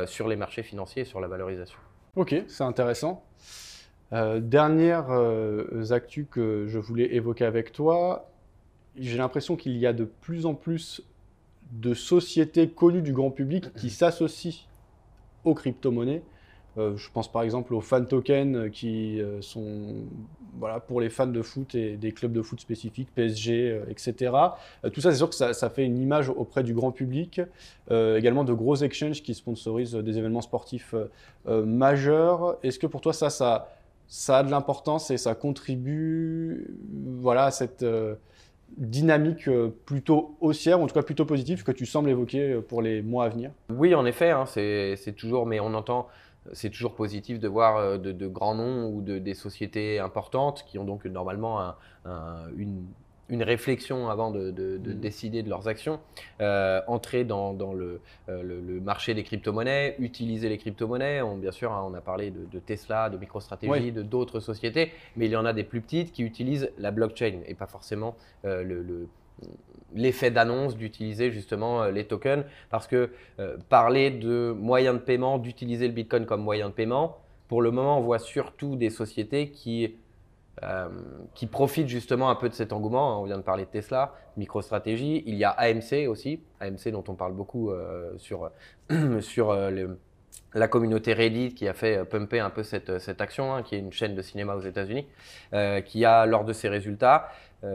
[0.06, 1.78] sur les marchés financiers et sur la valorisation.
[2.16, 3.24] Ok, c'est intéressant.
[4.14, 8.30] Euh, dernière euh, actu que je voulais évoquer avec toi,
[8.96, 11.02] j'ai l'impression qu'il y a de plus en plus
[11.72, 14.68] de sociétés connues du grand public qui s'associent
[15.42, 16.22] aux crypto-monnaies.
[16.76, 19.94] Euh, je pense par exemple aux fan tokens qui sont
[20.58, 24.32] voilà, pour les fans de foot et des clubs de foot spécifiques, PSG, etc.
[24.92, 27.40] tout ça, c'est sûr que ça, ça, fait une image auprès du grand public.
[27.90, 30.94] également de gros exchanges qui sponsorisent des événements sportifs
[31.48, 32.58] majeurs.
[32.62, 33.68] Est-ce que pour toi, ça, ça
[34.08, 36.66] ça a de l'importance et ça contribue
[37.18, 38.14] voilà, à cette euh,
[38.76, 42.60] dynamique euh, plutôt haussière, ou en tout cas plutôt positive, que tu sembles évoquer euh,
[42.60, 43.50] pour les mois à venir.
[43.70, 46.08] Oui, en effet, hein, c'est toujours, mais on entend,
[46.52, 50.84] c'est toujours positif de voir de, grands noms ou de, des sociétés importantes qui ont
[50.84, 51.74] donc normalement
[52.56, 52.84] une
[53.28, 54.78] une réflexion avant de, mm.
[55.00, 56.00] décider de leurs actions,
[56.40, 61.22] euh, entrer dans, euh, le, marché des crypto-monnaies, utiliser les crypto-monnaies.
[61.36, 65.32] bien sûr, hein, on a parlé de, Tesla, de MicroStrategy, de d'autres sociétés, mais il
[65.32, 69.06] y en a des plus petites qui utilisent la blockchain et pas forcément euh,
[69.94, 72.44] l'effet d'annonce d'utiliser justement les tokens.
[72.70, 73.10] Parce que
[73.68, 77.98] parler de moyens de paiement, d'utiliser le Bitcoin comme moyen de paiement, pour le moment,
[77.98, 79.94] on voit surtout des sociétés qui
[80.62, 80.88] euh,
[81.34, 83.20] qui profitent justement un peu de cet engouement.
[83.20, 85.24] On vient de parler de Tesla, MicroStrategy.
[85.26, 88.52] Il y a AMC aussi, AMC dont on parle beaucoup euh, sur,
[89.20, 89.88] sur euh,
[90.54, 93.80] la communauté Reddit qui a fait pumper un peu cette, cette action, hein, qui est
[93.80, 95.08] une chaîne de cinéma aux États-Unis,
[95.86, 97.28] qui a, lors de ses résultats,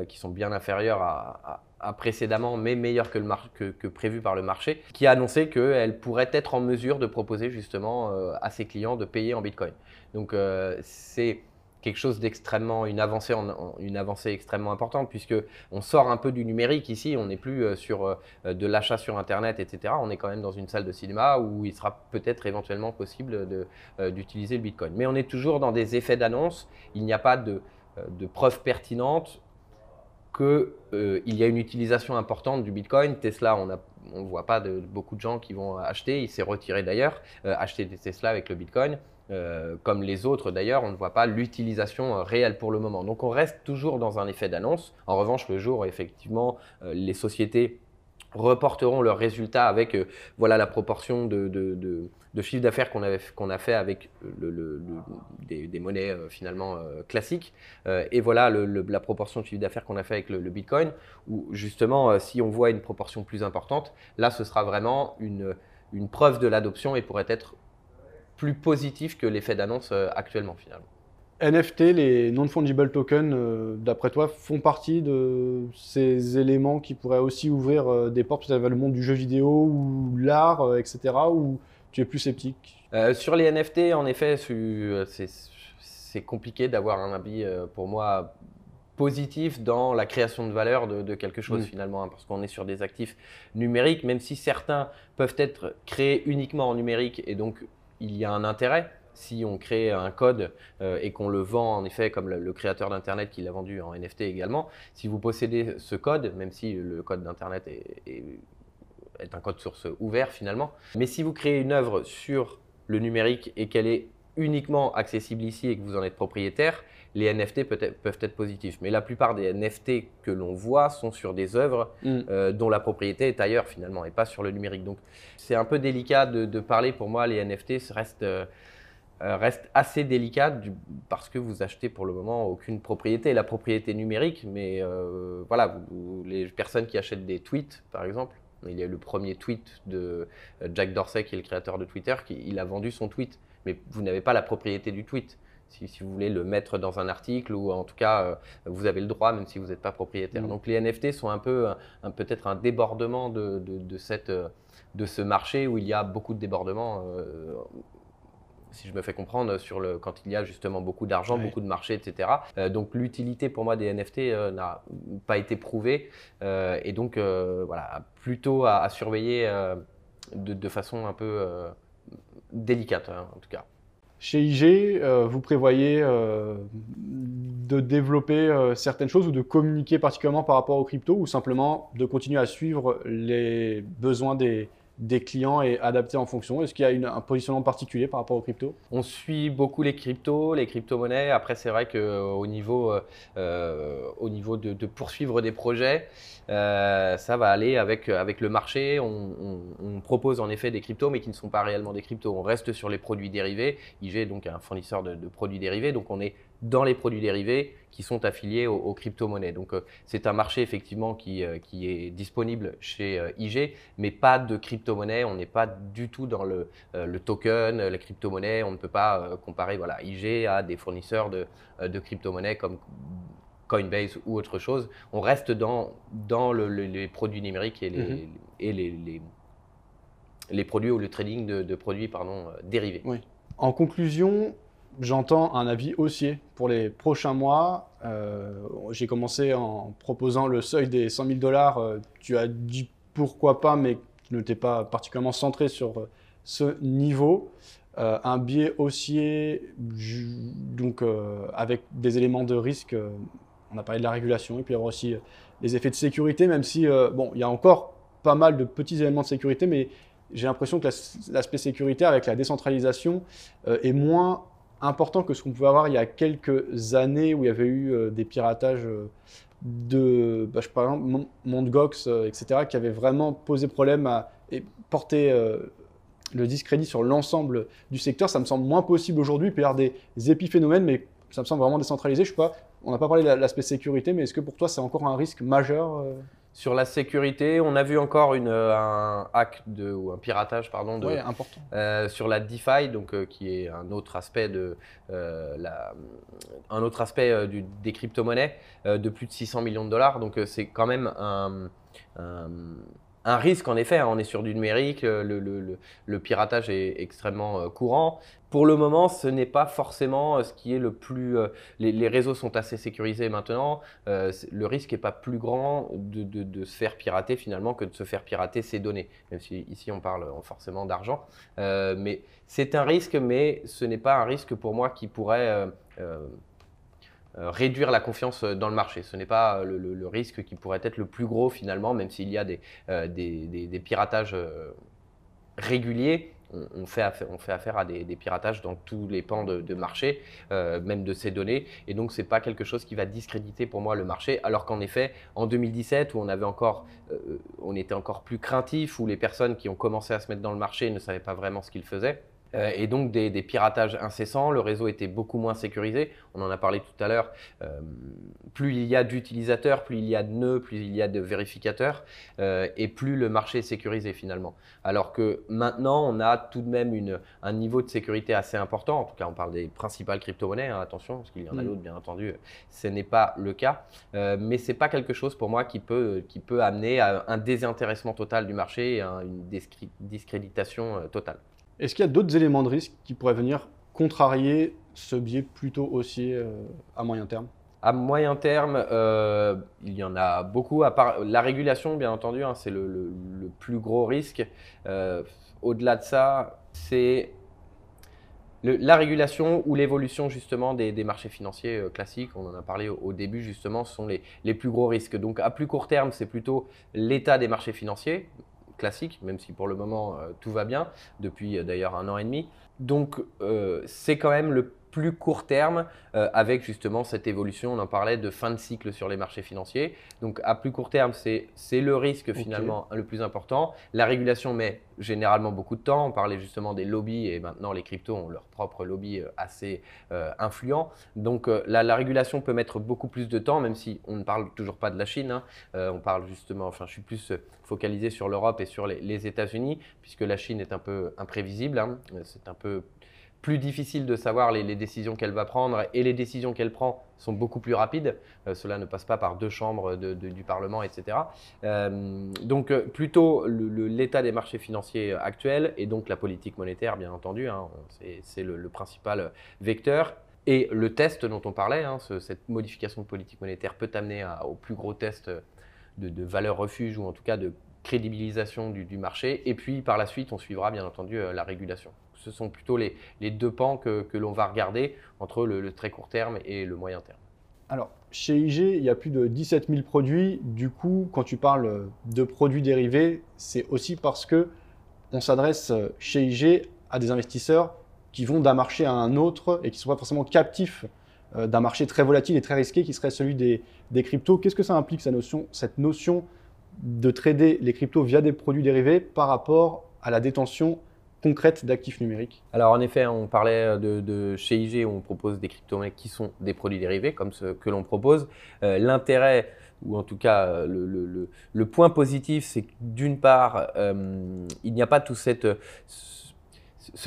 [0.07, 3.27] qui sont bien inférieurs à, précédemment, mais meilleurs que, le
[3.71, 7.49] que, prévu par le marché, qui a annoncé qu'elle pourrait être en mesure de proposer
[7.49, 9.73] justement à ses clients de payer en Bitcoin.
[10.13, 10.33] Donc
[10.81, 11.41] c'est
[11.81, 13.33] quelque chose d'extrêmement une avancée
[13.79, 15.35] une avancée extrêmement importante puisque
[15.71, 18.15] on sort un peu du numérique ici on n'est plus euh, sur euh,
[18.45, 21.65] de l'achat sur internet etc on est quand même dans une salle de cinéma où
[21.65, 23.47] il sera peut-être éventuellement possible
[23.99, 24.93] euh, d'utiliser le bitcoin.
[24.95, 26.67] Mais on est toujours dans des effets d'annonce.
[26.95, 27.61] Il n'y a pas de,
[28.07, 29.41] de preuves pertinentes
[30.35, 30.67] qu'il
[31.25, 33.15] il y a une utilisation importante du bitcoin.
[33.15, 33.79] Tesla on a
[34.13, 36.21] on ne voit pas beaucoup de gens qui vont acheter.
[36.21, 38.97] Il s'est retiré d'ailleurs acheter des tesla avec le bitcoin
[39.31, 43.03] euh, comme les autres d'ailleurs, on ne voit pas l'utilisation euh, réelle pour le moment.
[43.03, 44.95] Donc on reste toujours dans un effet d'annonce.
[45.07, 47.79] En revanche, le jour où effectivement euh, les sociétés
[48.33, 49.97] reporteront leurs résultats avec
[50.37, 52.11] voilà la proportion de,
[52.41, 54.11] chiffre d'affaires qu'on a fait avec
[55.39, 57.55] des, monnaies finalement classiques
[57.87, 60.91] et voilà la proportion de chiffre d'affaires qu'on a fait avec le, Bitcoin
[61.27, 66.37] où justement si on voit une proportion plus importante là ce sera vraiment une preuve
[66.37, 67.55] de l'adoption et pourrait être
[68.39, 70.87] plus positif que l'effet d'annonce euh, actuellement finalement.
[71.41, 77.49] NFT, les non-fungible tokens, euh, d'après toi, font partie de ces éléments qui pourraient aussi
[77.49, 80.99] ouvrir euh, des portes vers le monde du jeu vidéo ou l'art, etc.
[81.31, 81.59] Ou
[81.91, 82.77] tu es plus sceptique?
[83.13, 84.35] Sur les NFT, en effet,
[85.79, 88.33] c'est compliqué d'avoir un avis, pour moi,
[88.95, 91.65] positif dans la création de valeur de, quelque chose mm.
[91.65, 93.15] finalement, hein, parce qu'on est sur des actifs
[93.53, 97.63] numériques, même si certains peuvent être créés uniquement en numérique et donc
[97.99, 98.91] il y a un intérêt.
[99.13, 102.89] Si on crée un code euh, et qu'on le vend en effet comme le, créateur
[102.89, 107.03] d'Internet qui l'a vendu en NFT également, si vous possédez ce code, même si le
[107.03, 108.23] code d'Internet est,
[109.33, 113.67] un code source ouvert finalement, mais si vous créez une œuvre sur le numérique et
[113.67, 114.07] qu'elle est
[114.37, 116.83] uniquement accessible ici et que vous en êtes propriétaire,
[117.15, 118.77] les NFT peuvent être positifs.
[118.81, 122.51] Mais la plupart des NFT que l'on voit sont sur des œuvres mm.
[122.51, 124.83] dont la propriété est ailleurs finalement et pas sur le numérique.
[124.83, 124.97] Donc
[125.37, 127.25] c'est un peu délicat de, parler pour moi.
[127.25, 128.25] Les NFT restent
[129.21, 130.63] euh, reste assez délicate
[131.09, 135.81] parce que vous achetez pour le moment aucune propriété, la propriété numérique, mais euh, voilà,
[136.23, 138.33] les personnes qui achètent des tweets, par exemple,
[138.65, 140.29] il y a eu le premier tweet de
[140.61, 143.37] euh, Jack Dorsey, qui est le créateur de Twitter, qui il a vendu son tweet,
[143.65, 145.37] mais vous n'avez pas la propriété du tweet.
[145.69, 149.07] Si, vous voulez le mettre dans un article ou en tout cas vous avez le
[149.07, 150.43] droit même si vous n'êtes pas propriétaire.
[150.43, 150.47] Mmh.
[150.47, 151.67] Donc les NFT sont un peu
[152.15, 156.39] peut-être un débordement de, de, cette, de ce marché où il y a beaucoup de
[156.39, 157.03] débordements
[158.71, 161.61] si je me fais comprendre, sur le, quand il y a justement beaucoup d'argent, beaucoup
[161.61, 162.29] de marchés, etc.
[162.57, 164.83] Euh, donc l'utilité pour moi des NFT euh, n'a
[165.25, 166.09] pas été prouvée
[166.43, 169.49] euh, et donc voilà, plutôt à, surveiller
[170.33, 171.67] de, façon un peu
[172.51, 173.65] délicate hein, en tout cas.
[174.19, 180.83] Chez IG, vous prévoyez de développer certaines choses ou de communiquer particulièrement par rapport aux
[180.83, 184.67] cryptos ou simplement de continuer à suivre les besoins des,
[184.99, 188.35] des clients et adapté en fonction Est-ce qu'il y a un positionnement particulier par rapport
[188.35, 188.75] aux cryptos?
[188.91, 191.31] On suit beaucoup les cryptos, les crypto-monnaies.
[191.31, 193.01] Après, c'est vrai qu'au euh, niveau, euh,
[193.37, 196.07] euh, au niveau de, poursuivre des projets,
[196.49, 198.99] ça va aller avec, avec le marché.
[198.99, 202.33] On, propose en effet des cryptos, mais qui ne sont pas réellement des cryptos.
[202.35, 203.77] On reste sur les produits dérivés.
[204.01, 207.21] IG est donc un fournisseur de, de produits dérivés, donc on est dans les produits
[207.21, 209.51] dérivés qui sont affiliés aux, crypto-monnaies.
[209.51, 214.11] Donc euh, c'est un marché effectivement qui, euh, qui est disponible chez euh, IG, mais
[214.11, 215.23] pas de crypto-monnaie.
[215.23, 218.63] On n'est pas du tout dans le, le token, la crypto-monnaie.
[218.63, 221.45] On ne peut pas comparer voilà, IG à des fournisseurs de,
[221.85, 222.77] de crypto-monnaies comme
[223.67, 224.89] Coinbase ou autre chose.
[225.13, 228.27] On reste dans, dans les produits numériques et les, mm-hmm.
[228.61, 229.21] et les,
[230.51, 233.01] les, produits ou le trading de, de produits pardon, dérivés.
[233.03, 233.19] Oui.
[233.57, 234.55] En conclusion,
[234.99, 237.91] j'entends un avis haussier pour les prochains mois.
[238.05, 241.77] Euh, j'ai commencé en proposant le seuil des 100 000 dollars.
[241.79, 246.09] Euh, tu as dit pourquoi pas, mais tu ne t'es pas particulièrement centré sur euh,
[246.43, 247.51] ce niveau.
[247.97, 251.03] un biais haussier, donc
[251.53, 252.95] avec des éléments de risque.
[253.73, 255.15] on a parlé de la régulation, et puis il y avoir aussi
[255.61, 259.01] les effets de sécurité, même si bon, il y a encore pas mal de petits
[259.01, 259.89] éléments de sécurité, mais
[260.31, 260.87] j'ai l'impression que
[261.29, 263.21] l'aspect sécuritaire avec la décentralisation
[263.65, 264.45] est moins
[264.81, 267.65] important que ce qu'on pouvait avoir il y a quelques années où il y avait
[267.65, 269.09] eu euh, des piratages euh,
[269.61, 275.31] de, bah, par exemple, Mondgox, euh, etc., qui avaient vraiment posé problème à, et porté
[276.33, 278.29] le discrédit sur l'ensemble du secteur.
[278.29, 279.51] Ça me semble moins possible aujourd'hui.
[279.55, 279.93] Il y avoir des
[280.31, 282.23] épiphénomènes, mais ça me semble vraiment décentralisé.
[282.23, 284.67] Je sais pas, on n'a pas parlé de l'aspect sécurité, mais est-ce que pour toi
[284.67, 286.03] c'est encore un risque majeur
[286.53, 290.71] sur la sécurité, on a vu encore une, euh, un hack de, ou un piratage
[290.71, 291.61] pardon, de, important.
[291.73, 294.75] Euh, sur la DeFi, donc, euh, qui est un autre aspect, de,
[295.09, 295.93] la,
[296.69, 300.19] un autre aspect du, des crypto-monnaies de plus de 600 millions de dollars.
[300.19, 301.69] Donc c'est quand même un,
[302.17, 302.49] un
[303.37, 304.07] risque en effet, hein.
[304.09, 305.77] on est sur du numérique, le,
[306.19, 308.19] piratage est extrêmement courant.
[308.49, 311.37] Pour le moment, ce n'est pas forcément euh, ce qui est le plus.
[311.37, 313.81] Euh, les, réseaux sont assez sécurisés maintenant.
[314.07, 318.03] Euh, le risque n'est pas plus grand de, se faire pirater finalement que de se
[318.03, 319.07] faire pirater ses données.
[319.31, 321.25] Même si ici on parle forcément d'argent.
[321.57, 325.67] mais c'est un risque, mais ce n'est pas un risque pour moi qui pourrait
[327.35, 329.03] réduire la confiance dans le marché.
[329.03, 332.37] Ce n'est pas le, risque qui pourrait être le plus gros finalement, même s'il y
[332.37, 334.35] a des, piratages
[335.57, 341.03] réguliers on, fait affaire, à des, piratages dans tous les pans de, marché, euh, même
[341.03, 341.65] de ces données.
[341.87, 344.39] Et donc, ce n'est pas quelque chose qui va discréditer pour moi le marché.
[344.43, 348.99] Alors qu'en effet, en 2017, où on, avait encore, euh, on était encore plus craintif,
[348.99, 351.33] où les personnes qui ont commencé à se mettre dans le marché ne savaient pas
[351.33, 352.23] vraiment ce qu'ils faisaient,
[352.55, 356.57] euh, et donc des, piratages incessants, le réseau était beaucoup moins sécurisé, on en a
[356.57, 357.31] parlé tout à l'heure,
[357.61, 357.79] euh,
[358.53, 361.07] plus il y a d'utilisateurs, plus il y a de nœuds, plus il y a
[361.07, 362.03] de vérificateurs,
[362.39, 364.55] euh, et plus le marché est sécurisé finalement.
[364.83, 369.01] Alors que maintenant, on a tout de même une, un niveau de sécurité assez important,
[369.01, 371.61] en tout cas on parle des principales crypto-monnaies, hein, attention, parce qu'il y en a
[371.61, 371.65] mm.
[371.65, 372.35] d'autres bien entendu,
[372.69, 373.83] ce n'est pas le cas,
[374.13, 377.37] mais ce n'est pas quelque chose pour moi qui peut, qui peut amener à un
[377.37, 379.47] désintéressement total du marché et à une
[379.99, 381.39] discréditation totale.
[381.79, 385.87] Est-ce qu'il y a d'autres éléments de risque qui pourraient venir contrarier ce biais plutôt
[385.91, 386.51] haussier euh,
[386.97, 387.47] à moyen terme?
[387.81, 390.83] À moyen terme, euh, il y en a beaucoup.
[390.83, 393.13] À part la régulation, bien entendu, hein, c'est le,
[393.59, 394.45] plus gros risque.
[394.85, 395.23] Euh,
[395.61, 397.31] au-delà de ça, c'est
[398.63, 402.31] la régulation ou l'évolution justement des, marchés financiers classiques.
[402.35, 405.15] On en a parlé au, début justement, ce sont les, les, plus gros risques.
[405.15, 408.27] Donc à plus court terme, c'est plutôt l'état des marchés financiers,
[408.79, 410.87] classique, même si pour le moment euh, tout va bien,
[411.19, 412.47] depuis euh, d'ailleurs un an et demi.
[412.79, 415.85] Donc euh, c'est quand même le plus court terme
[416.15, 419.41] euh, avec justement cette évolution, on en parlait, de fin de cycle sur les marchés
[419.41, 419.95] financiers.
[420.21, 421.47] Donc à plus court terme, c'est
[421.81, 423.73] le risque finalement le plus important.
[423.93, 426.07] La régulation met généralement beaucoup de temps.
[426.07, 429.81] On parlait justement des lobbies et maintenant les cryptos ont leur propre lobby euh, assez
[430.11, 430.89] euh, influent.
[431.15, 434.49] Donc la, la, régulation peut mettre beaucoup plus de temps, même si on ne parle
[434.55, 435.31] toujours pas de la Chine.
[435.31, 435.43] Hein.
[435.73, 437.31] on parle justement, enfin je suis plus
[437.69, 441.77] focalisé sur l'Europe et sur les, États-Unis, puisque la Chine est un peu imprévisible.
[441.77, 441.99] Hein.
[442.23, 442.83] C'est un peu
[443.41, 447.31] plus difficile de savoir les, décisions qu'elle va prendre et les décisions qu'elle prend sont
[447.31, 448.17] beaucoup plus rapides.
[448.47, 451.17] Euh, cela ne passe pas par deux chambres du Parlement, etc.
[451.63, 457.11] Euh, donc euh, plutôt l'état des marchés financiers actuels et donc la politique monétaire, bien
[457.11, 457.67] entendu, hein,
[458.23, 459.31] c'est le, principal
[459.61, 460.15] vecteur.
[460.45, 464.55] Et le test dont on parlait, hein, cette modification de politique monétaire peut amener au
[464.55, 465.29] plus gros test
[465.97, 469.47] de, valeur refuge ou en tout cas de crédibilisation du, du, marché.
[469.49, 471.91] Et puis par la suite, on suivra bien entendu la régulation
[472.23, 476.39] ce sont plutôt les, deux pans que, l'on va regarder entre le, très court terme
[476.45, 477.19] et le moyen terme.
[477.69, 480.39] Alors, chez IG, il y a plus de 17 000 produits.
[480.43, 484.49] Du coup, quand tu parles de produits dérivés, c'est aussi parce que
[485.11, 487.75] on s'adresse chez IG à des investisseurs
[488.11, 490.85] qui vont d'un marché à un autre et qui ne sont pas forcément captifs
[491.35, 493.61] euh, d'un marché très volatile et très risqué qui serait celui des,
[493.91, 494.37] des cryptos.
[494.37, 496.25] Qu'est-ce que ça implique, cette notion, cette notion
[496.81, 500.79] de trader les cryptos via des produits dérivés par rapport à la détention
[501.21, 505.93] concrète d'actifs numériques Alors en effet, on parlait de, chez IG on propose des crypto-monnaies
[505.95, 508.27] qui sont des produits dérivés comme ce que l'on propose.
[508.63, 509.51] Euh, l'intérêt
[509.83, 514.87] ou en tout cas le, point positif, c'est que d'une part, euh, il n'y a
[514.87, 515.47] pas tout cette
[515.87, 516.28] ce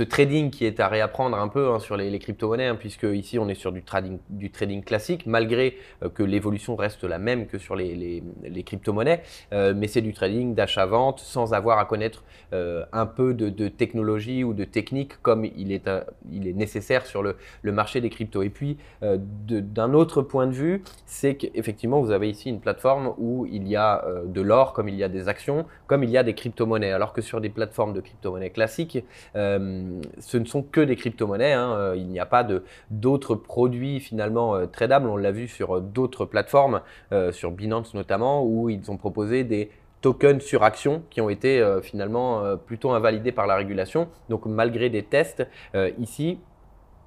[0.05, 3.49] trading qui est à réapprendre un peu hein, sur les, crypto-monnaies, hein, puisque ici on
[3.49, 7.59] est sur du trading, du trading classique, malgré euh, que l'évolution reste la même que
[7.59, 12.85] sur les, les, crypto-monnaies, euh, mais c'est du trading d'achat-vente sans avoir à connaître euh,
[12.93, 15.89] un peu de, technologie ou de technique comme il est,
[16.31, 18.43] il est nécessaire sur le, le, marché des cryptos.
[18.43, 23.47] Et puis d'un autre point de vue, c'est qu'effectivement vous avez ici une plateforme où
[23.47, 26.23] il y a de l'or, comme il y a des actions, comme il y a
[26.23, 28.99] des crypto-monnaies, alors que sur des plateformes de crypto-monnaies classiques,
[30.19, 31.53] ce ne sont que des crypto-monnaies.
[31.53, 31.75] Hein.
[31.77, 32.47] Euh, il n'y a pas
[32.91, 35.09] d'autres produits finalement euh, tradables.
[35.09, 36.81] On l'a vu sur d'autres plateformes,
[37.31, 39.71] sur Binance notamment, où ils ont proposé des
[40.01, 44.09] tokens sur action qui ont été finalement plutôt invalidés par la régulation.
[44.29, 45.47] Donc malgré des tests,
[45.99, 46.39] ici,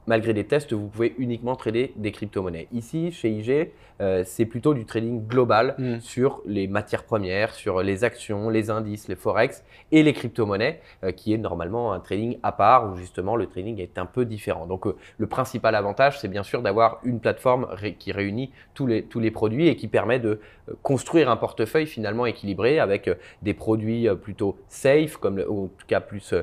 [0.08, 2.68] malgré des tests, vous pouvez uniquement trader des crypto-monnaies.
[2.72, 5.99] Ici, chez IG, euh, c'est plutôt du trading global mm.
[6.01, 11.12] sur les matières premières, sur les actions, les indices, les forex et les crypto-monnaies, euh,
[11.12, 14.68] qui est normalement un trading à part où justement le trading est un peu différent.
[14.68, 19.03] Donc euh, le principal avantage, c'est bien sûr d'avoir une plateforme qui réunit tous les,
[19.03, 20.39] tous les produits et qui permet de
[20.82, 23.09] construire un portefeuille finalement équilibré avec
[23.41, 26.34] des produits plutôt safe, comme ou en tout cas plus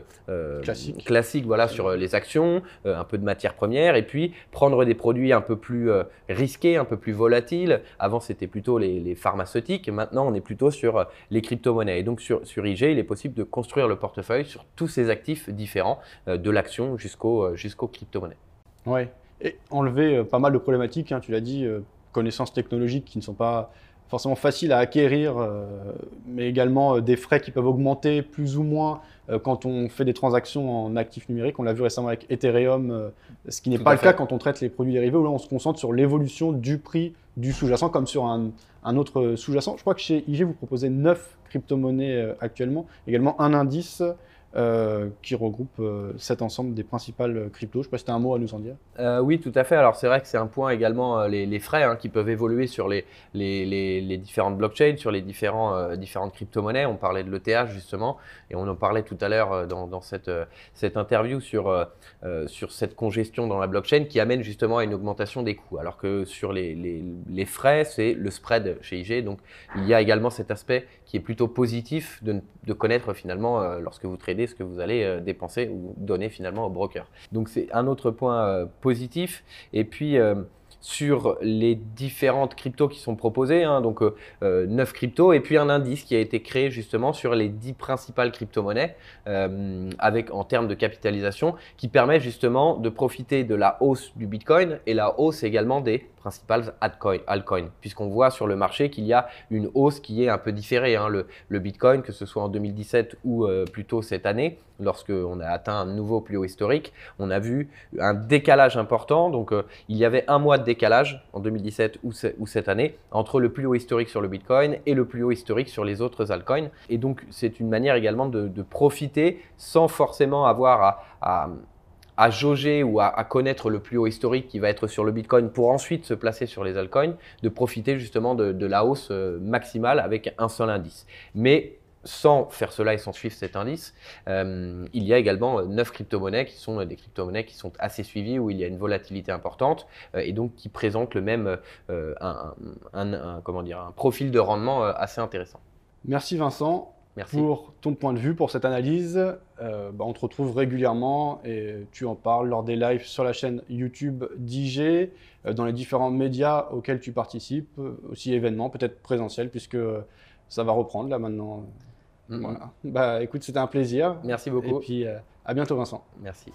[0.62, 1.04] classique.
[1.04, 5.32] classique voilà, sur les actions, un peu de matières premières, et puis prendre des produits
[5.32, 5.90] un peu plus
[6.28, 9.88] risqués, un peu plus volatiles avant, c'était plutôt les, pharmaceutiques.
[9.88, 12.00] Maintenant, on est plutôt sur euh, les crypto-monnaies.
[12.00, 15.10] Et donc, sur, sur IG, il est possible de construire le portefeuille sur tous ces
[15.10, 18.36] actifs différents, euh, de l'action jusqu'au euh, jusqu'aux crypto-monnaies.
[18.86, 19.02] Oui.
[19.40, 21.66] Et enlever pas mal de problématiques, hein, tu l'as dit,
[22.12, 23.72] connaissances technologiques qui ne sont pas
[24.09, 25.36] forcément faciles à acquérir,
[26.26, 29.00] mais également des frais qui peuvent augmenter plus ou moins
[29.42, 31.59] quand on fait des transactions en actifs numériques.
[31.59, 33.11] On l'a vu récemment avec Ethereum,
[33.48, 35.38] ce qui n'est pas le cas quand on traite les produits dérivés, où là on
[35.38, 38.50] se concentre sur l'évolution du prix du sous-jacent comme sur un,
[38.96, 39.76] autre sous-jacent.
[39.76, 44.03] Je crois que chez IG, vous proposez 9 crypto-monnaies euh, actuellement, également un indice
[44.55, 47.78] euh, qui regroupe euh, cet ensemble des principales cryptos.
[47.78, 48.74] Je ne sais pas si tu as un mot à nous en dire.
[49.22, 49.76] oui, tout à fait.
[49.76, 52.88] Alors c'est vrai que c'est un point également, les, frais hein, qui peuvent évoluer sur
[52.88, 53.05] les,
[54.18, 56.86] différentes blockchains, sur les différents, différentes crypto-monnaies.
[56.86, 58.18] On parlait de l'ETH justement,
[58.50, 60.30] et on en parlait tout à l'heure dans, cette,
[60.96, 61.88] interview sur,
[62.46, 65.78] sur cette congestion dans la blockchain qui amène justement à une augmentation des coûts.
[65.78, 69.24] Alors que sur les frais, c'est le spread chez IG.
[69.24, 69.38] Donc
[69.76, 74.06] il y a également cet aspect qui est plutôt positif de, de connaître finalement lorsque
[74.06, 77.06] vous tradez ce que vous allez euh, dépenser ou donner finalement au broker.
[77.32, 79.44] Donc c'est un autre point euh, positif.
[79.74, 80.36] Et puis euh,
[80.80, 84.00] sur les différentes cryptos qui sont proposées, hein, donc
[84.40, 88.32] 9 cryptos, et puis un indice qui a été créé justement sur les 10 principales
[88.32, 88.96] crypto-monnaies
[89.26, 94.80] avec, en termes de capitalisation, qui permet justement de profiter de la hausse du Bitcoin
[94.86, 99.26] et la hausse également des principales altcoins, puisqu'on voit sur le marché qu'il y a
[99.50, 100.94] une hausse qui est un peu différée.
[100.96, 101.08] Hein.
[101.08, 105.74] Le, Bitcoin, que ce soit en 2017 ou euh, plutôt cette année, lorsqu'on a atteint
[105.74, 109.30] un nouveau plus haut historique, on a vu un décalage important.
[109.30, 112.12] Donc euh, il y avait un mois de décalage en 2017 ou,
[112.46, 115.68] cette année entre le plus haut historique sur le Bitcoin et le plus haut historique
[115.68, 116.68] sur les autres altcoins.
[116.88, 121.48] Et donc c'est une manière également de, profiter sans forcément avoir à
[122.30, 125.50] jauger ou à, à, connaître le plus haut historique qui va être sur le Bitcoin
[125.50, 130.34] pour ensuite se placer sur les altcoins, de profiter justement de, la hausse maximale avec
[130.38, 131.06] un seul indice.
[131.34, 133.94] Mais sans faire cela et sans suivre cet indice,
[134.28, 138.38] euh, il y a également neuf crypto-monnaies qui sont des crypto-monnaies qui sont assez suivies,
[138.38, 141.58] où il y a une volatilité importante euh, et donc qui présentent le même
[141.90, 142.14] euh,
[143.44, 145.60] comment dire, un profil de rendement assez intéressant.
[146.04, 146.91] Merci Vincent.
[147.16, 147.36] Merci.
[147.36, 149.22] Pour ton point de vue, pour cette analyse,
[149.60, 153.60] bah, on te retrouve régulièrement et tu en parles lors des lives sur la chaîne
[153.68, 155.10] YouTube d'IG,
[155.44, 157.78] dans les différents médias auxquels tu participes,
[158.10, 159.76] aussi événements, peut-être présentiels, puisque
[160.48, 161.64] ça va reprendre là maintenant.
[162.28, 162.70] Voilà.
[162.84, 164.16] Bah écoute, c'était un plaisir.
[164.24, 164.78] Merci beaucoup.
[164.78, 166.04] Et puis euh, à bientôt Vincent.
[166.20, 166.52] Merci.